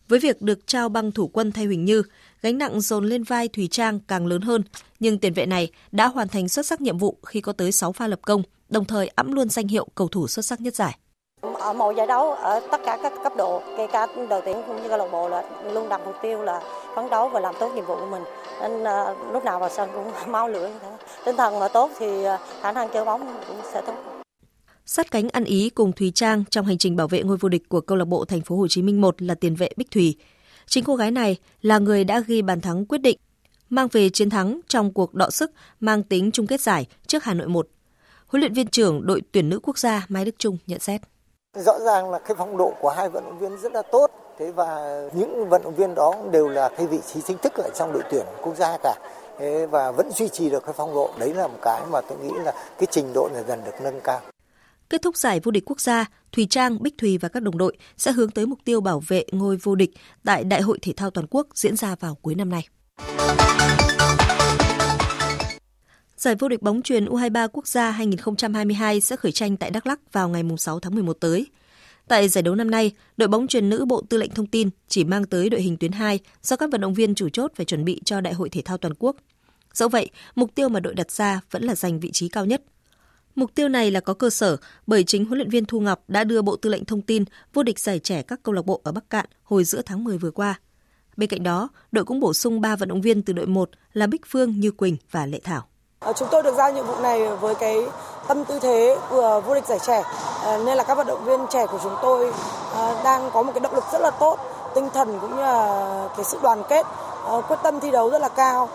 [0.09, 2.03] Với việc được trao băng thủ quân thay Huỳnh Như,
[2.43, 4.63] gánh nặng dồn lên vai Thùy Trang càng lớn hơn,
[5.01, 7.93] nhưng tiền vệ này đã hoàn thành xuất sắc nhiệm vụ khi có tới 6
[7.93, 10.99] pha lập công, đồng thời ẵm luôn danh hiệu cầu thủ xuất sắc nhất giải.
[11.43, 14.83] Ở mọi giải đấu ở tất cả các cấp độ, kể cả đội tuyển cũng
[14.83, 16.61] như câu lạc bộ là luôn đặt mục tiêu là
[16.97, 18.23] phấn đấu và làm tốt nhiệm vụ của mình.
[18.61, 20.89] Nên à, lúc nào vào sân cũng mau lửa như thế.
[21.25, 23.95] Tinh thần mà tốt thì ờ, khả năng chơi bóng cũng sẽ tốt
[24.87, 27.69] sát cánh ăn ý cùng Thùy Trang trong hành trình bảo vệ ngôi vô địch
[27.69, 30.17] của câu lạc bộ Thành phố Hồ Chí Minh 1 là tiền vệ Bích Thùy.
[30.67, 33.19] Chính cô gái này là người đã ghi bàn thắng quyết định,
[33.71, 37.35] mang về chiến thắng trong cuộc đọ sức mang tính chung kết giải trước Hà
[37.35, 37.69] Nội 1.
[38.27, 41.01] Huấn luyện viên trưởng đội tuyển nữ quốc gia Mai Đức Trung nhận xét.
[41.57, 44.11] Rõ ràng là cái phong độ của hai vận động viên rất là tốt.
[44.39, 47.71] Thế và những vận động viên đó đều là cái vị trí chính thức ở
[47.75, 48.95] trong đội tuyển quốc gia cả.
[49.39, 51.11] Thế và vẫn duy trì được cái phong độ.
[51.19, 54.01] Đấy là một cái mà tôi nghĩ là cái trình độ này dần được nâng
[54.05, 54.21] cao.
[54.91, 57.77] Kết thúc giải vô địch quốc gia, Thùy Trang, Bích Thùy và các đồng đội
[57.97, 59.91] sẽ hướng tới mục tiêu bảo vệ ngôi vô địch
[60.25, 62.69] tại Đại hội Thể thao Toàn quốc diễn ra vào cuối năm nay.
[66.23, 70.13] Giải vô địch bóng truyền U23 quốc gia 2022 sẽ khởi tranh tại Đắk Lắk
[70.13, 71.47] vào ngày 6 tháng 11 tới.
[72.09, 75.05] Tại giải đấu năm nay, đội bóng truyền nữ Bộ Tư lệnh Thông tin chỉ
[75.05, 77.85] mang tới đội hình tuyến 2 do các vận động viên chủ chốt phải chuẩn
[77.85, 79.17] bị cho Đại hội Thể thao Toàn quốc.
[79.75, 82.63] Dẫu vậy, mục tiêu mà đội đặt ra vẫn là giành vị trí cao nhất.
[83.35, 84.57] Mục tiêu này là có cơ sở
[84.87, 87.63] bởi chính huấn luyện viên Thu Ngọc đã đưa Bộ Tư lệnh Thông tin vô
[87.63, 90.31] địch giải trẻ các câu lạc bộ ở Bắc Cạn hồi giữa tháng 10 vừa
[90.31, 90.61] qua.
[91.17, 94.07] Bên cạnh đó, đội cũng bổ sung 3 vận động viên từ đội 1 là
[94.07, 95.69] Bích Phương, Như Quỳnh và Lệ Thảo.
[96.03, 97.77] Ờ, chúng tôi được giao nhiệm vụ này với cái
[98.29, 100.03] tâm tư thế vừa vô địch giải trẻ
[100.43, 102.33] ờ, nên là các vận động viên trẻ của chúng tôi
[102.75, 104.39] ờ, đang có một cái động lực rất là tốt,
[104.75, 106.87] tinh thần cũng như là cái sự đoàn kết,
[107.49, 108.69] quyết tâm thi đấu rất là cao.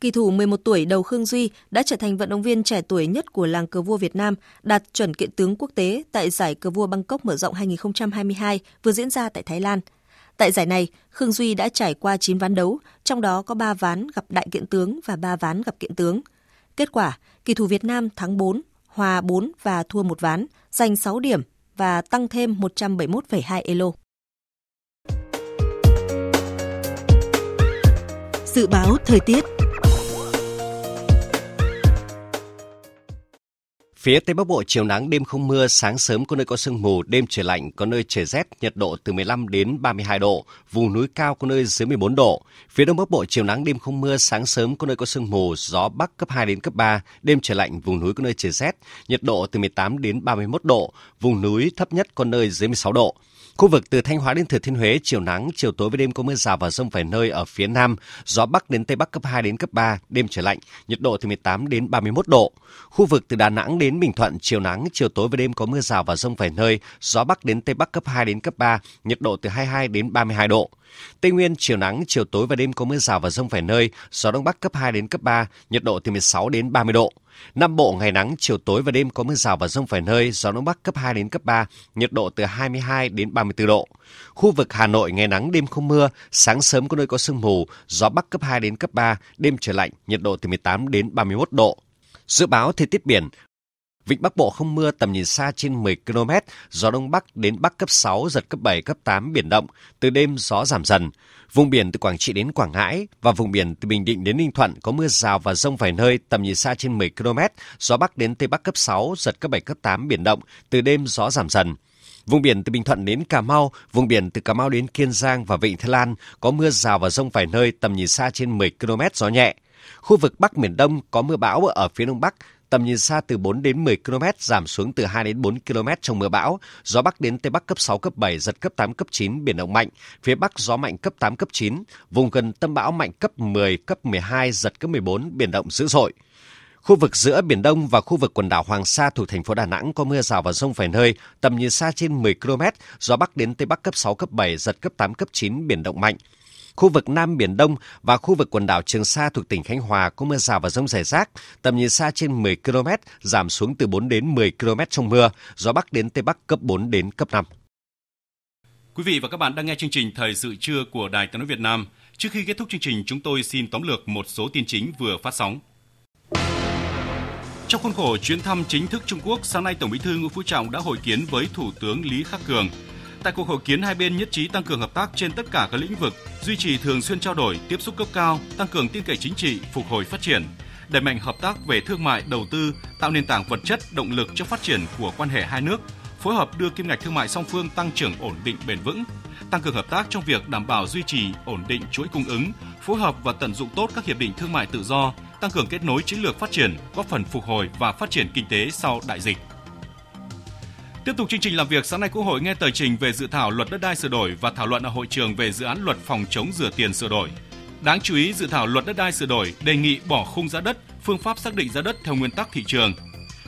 [0.00, 3.06] Kỳ thủ 11 tuổi đầu Khương Duy đã trở thành vận động viên trẻ tuổi
[3.06, 6.54] nhất của làng cờ vua Việt Nam, đạt chuẩn kiện tướng quốc tế tại giải
[6.54, 9.80] cờ vua Bangkok mở rộng 2022 vừa diễn ra tại Thái Lan.
[10.36, 13.74] Tại giải này, Khương Duy đã trải qua 9 ván đấu, trong đó có 3
[13.74, 16.20] ván gặp đại kiện tướng và 3 ván gặp kiện tướng.
[16.78, 20.96] Kết quả, kỳ thủ Việt Nam thắng 4, hòa 4 và thua một ván, giành
[20.96, 21.42] 6 điểm
[21.76, 23.90] và tăng thêm 171,2 elo.
[28.46, 29.44] Dự báo thời tiết
[34.00, 36.82] Phía Tây Bắc Bộ chiều nắng đêm không mưa, sáng sớm có nơi có sương
[36.82, 40.44] mù, đêm trời lạnh, có nơi trời rét, nhiệt độ từ 15 đến 32 độ,
[40.72, 42.42] vùng núi cao có nơi dưới 14 độ.
[42.70, 45.30] Phía Đông Bắc Bộ chiều nắng đêm không mưa, sáng sớm có nơi có sương
[45.30, 48.34] mù, gió Bắc cấp 2 đến cấp 3, đêm trời lạnh, vùng núi có nơi
[48.34, 48.76] trời rét,
[49.08, 52.92] nhiệt độ từ 18 đến 31 độ, vùng núi thấp nhất có nơi dưới 16
[52.92, 53.14] độ.
[53.58, 56.12] Khu vực từ Thanh Hóa đến Thừa Thiên Huế, chiều nắng, chiều tối với đêm
[56.12, 59.10] có mưa rào và rông vài nơi ở phía Nam, gió Bắc đến Tây Bắc
[59.10, 62.52] cấp 2 đến cấp 3, đêm trời lạnh, nhiệt độ từ 18 đến 31 độ.
[62.90, 65.66] Khu vực từ Đà Nẵng đến Bình Thuận, chiều nắng, chiều tối và đêm có
[65.66, 68.54] mưa rào và rông vài nơi, gió Bắc đến Tây Bắc cấp 2 đến cấp
[68.56, 70.70] 3, nhiệt độ từ 22 đến 32 độ.
[71.20, 73.90] Tây Nguyên chiều nắng, chiều tối và đêm có mưa rào và rông vài nơi,
[74.10, 77.12] gió đông bắc cấp 2 đến cấp 3, nhiệt độ từ 16 đến 30 độ.
[77.54, 80.30] Nam Bộ ngày nắng, chiều tối và đêm có mưa rào và rông vài nơi,
[80.30, 83.88] gió đông bắc cấp 2 đến cấp 3, nhiệt độ từ 22 đến 34 độ.
[84.34, 87.40] Khu vực Hà Nội ngày nắng đêm không mưa, sáng sớm có nơi có sương
[87.40, 90.88] mù, gió bắc cấp 2 đến cấp 3, đêm trời lạnh, nhiệt độ từ 18
[90.88, 91.78] đến 31 độ.
[92.28, 93.28] Dự báo thời tiết biển,
[94.08, 96.30] Vịnh Bắc Bộ không mưa, tầm nhìn xa trên 10 km,
[96.70, 99.66] gió Đông Bắc đến Bắc cấp 6, giật cấp 7, cấp 8, biển động.
[100.00, 101.10] Từ đêm gió giảm dần.
[101.52, 104.36] Vùng biển từ Quảng Trị đến Quảng Ngãi và vùng biển từ Bình Định đến
[104.36, 107.38] Ninh Thuận có mưa rào và rông vài nơi, tầm nhìn xa trên 10 km,
[107.78, 110.40] gió Bắc đến Tây Bắc cấp 6, giật cấp 7, cấp 8, biển động.
[110.70, 111.74] Từ đêm gió giảm dần.
[112.26, 115.12] Vùng biển từ Bình Thuận đến Cà Mau, vùng biển từ Cà Mau đến Kiên
[115.12, 118.30] Giang và Vịnh Thái Lan có mưa rào và rông vài nơi, tầm nhìn xa
[118.30, 119.54] trên 10 km, gió nhẹ.
[119.96, 122.34] Khu vực Bắc Miền Đông có mưa bão ở phía Đông Bắc,
[122.70, 125.88] tầm nhìn xa từ 4 đến 10 km, giảm xuống từ 2 đến 4 km
[126.00, 128.94] trong mưa bão, gió Bắc đến Tây Bắc cấp 6, cấp 7, giật cấp 8,
[128.94, 129.88] cấp 9, biển động mạnh,
[130.22, 133.76] phía Bắc gió mạnh cấp 8, cấp 9, vùng gần tâm bão mạnh cấp 10,
[133.76, 136.12] cấp 12, giật cấp 14, biển động dữ dội.
[136.82, 139.54] Khu vực giữa Biển Đông và khu vực quần đảo Hoàng Sa thuộc thành phố
[139.54, 142.62] Đà Nẵng có mưa rào và rông vài nơi, tầm nhìn xa trên 10 km,
[143.00, 145.82] gió Bắc đến Tây Bắc cấp 6, cấp 7, giật cấp 8, cấp 9, biển
[145.82, 146.16] động mạnh.
[146.76, 149.80] Khu vực Nam Biển Đông và khu vực quần đảo Trường Sa thuộc tỉnh Khánh
[149.80, 151.30] Hòa có mưa rào và rông rải rác,
[151.62, 152.88] tầm nhìn xa trên 10 km,
[153.20, 156.62] giảm xuống từ 4 đến 10 km trong mưa, gió Bắc đến Tây Bắc cấp
[156.62, 157.44] 4 đến cấp 5.
[158.94, 161.38] Quý vị và các bạn đang nghe chương trình Thời sự trưa của Đài Tiếng
[161.38, 161.86] nói Việt Nam.
[162.16, 164.92] Trước khi kết thúc chương trình, chúng tôi xin tóm lược một số tin chính
[164.98, 165.60] vừa phát sóng.
[167.68, 170.28] Trong khuôn khổ chuyến thăm chính thức Trung Quốc, sáng nay Tổng Bí thư Nguyễn
[170.30, 172.68] Phú Trọng đã hội kiến với Thủ tướng Lý Khắc Cường.
[173.22, 175.68] Tại cuộc hội kiến, hai bên nhất trí tăng cường hợp tác trên tất cả
[175.72, 178.88] các lĩnh vực, duy trì thường xuyên trao đổi, tiếp xúc cấp cao, tăng cường
[178.88, 180.44] tin cậy chính trị, phục hồi phát triển,
[180.88, 184.12] đẩy mạnh hợp tác về thương mại, đầu tư, tạo nền tảng vật chất, động
[184.12, 185.80] lực cho phát triển của quan hệ hai nước,
[186.20, 189.04] phối hợp đưa kim ngạch thương mại song phương tăng trưởng ổn định bền vững,
[189.50, 192.52] tăng cường hợp tác trong việc đảm bảo duy trì ổn định chuỗi cung ứng,
[192.82, 195.66] phối hợp và tận dụng tốt các hiệp định thương mại tự do, tăng cường
[195.66, 198.70] kết nối chiến lược phát triển, góp phần phục hồi và phát triển kinh tế
[198.70, 199.38] sau đại dịch.
[201.08, 203.26] Tiếp tục chương trình làm việc, sáng nay Quốc hội nghe tờ trình về dự
[203.26, 205.78] thảo luật đất đai sửa đổi và thảo luận ở hội trường về dự án
[205.82, 207.28] luật phòng chống rửa tiền sửa đổi.
[207.82, 210.60] Đáng chú ý, dự thảo luật đất đai sửa đổi đề nghị bỏ khung giá
[210.60, 212.92] đất, phương pháp xác định giá đất theo nguyên tắc thị trường.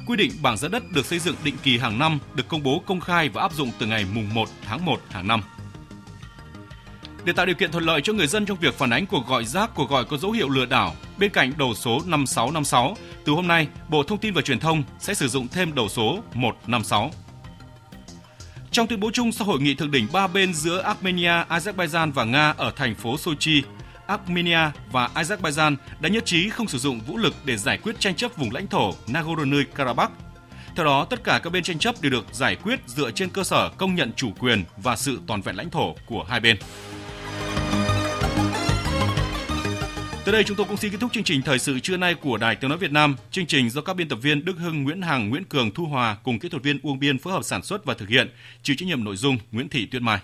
[0.06, 2.82] Quy định bảng giá đất được xây dựng định kỳ hàng năm, được công bố
[2.86, 5.42] công khai và áp dụng từ ngày mùng 1 tháng 1 hàng năm.
[7.24, 9.44] Để tạo điều kiện thuận lợi cho người dân trong việc phản ánh cuộc gọi
[9.44, 13.48] rác, cuộc gọi có dấu hiệu lừa đảo, bên cạnh đầu số 5656, từ hôm
[13.48, 17.10] nay, Bộ Thông tin và Truyền thông sẽ sử dụng thêm đầu số 156.
[18.72, 22.24] Trong tuyên bố chung sau hội nghị thượng đỉnh ba bên giữa Armenia, Azerbaijan và
[22.24, 23.62] Nga ở thành phố Sochi,
[24.06, 28.14] Armenia và Azerbaijan đã nhất trí không sử dụng vũ lực để giải quyết tranh
[28.14, 30.08] chấp vùng lãnh thổ Nagorno-Karabakh.
[30.76, 33.44] Theo đó, tất cả các bên tranh chấp đều được giải quyết dựa trên cơ
[33.44, 36.56] sở công nhận chủ quyền và sự toàn vẹn lãnh thổ của hai bên.
[40.30, 42.36] Tới đây chúng tôi cũng xin kết thúc chương trình thời sự trưa nay của
[42.36, 43.16] Đài Tiếng nói Việt Nam.
[43.30, 46.16] Chương trình do các biên tập viên Đức Hưng, Nguyễn Hằng, Nguyễn Cường, Thu Hòa
[46.22, 48.30] cùng kỹ thuật viên Uông Biên phối hợp sản xuất và thực hiện.
[48.62, 50.18] Chịu trách nhiệm nội dung Nguyễn Thị Tuyết Mai.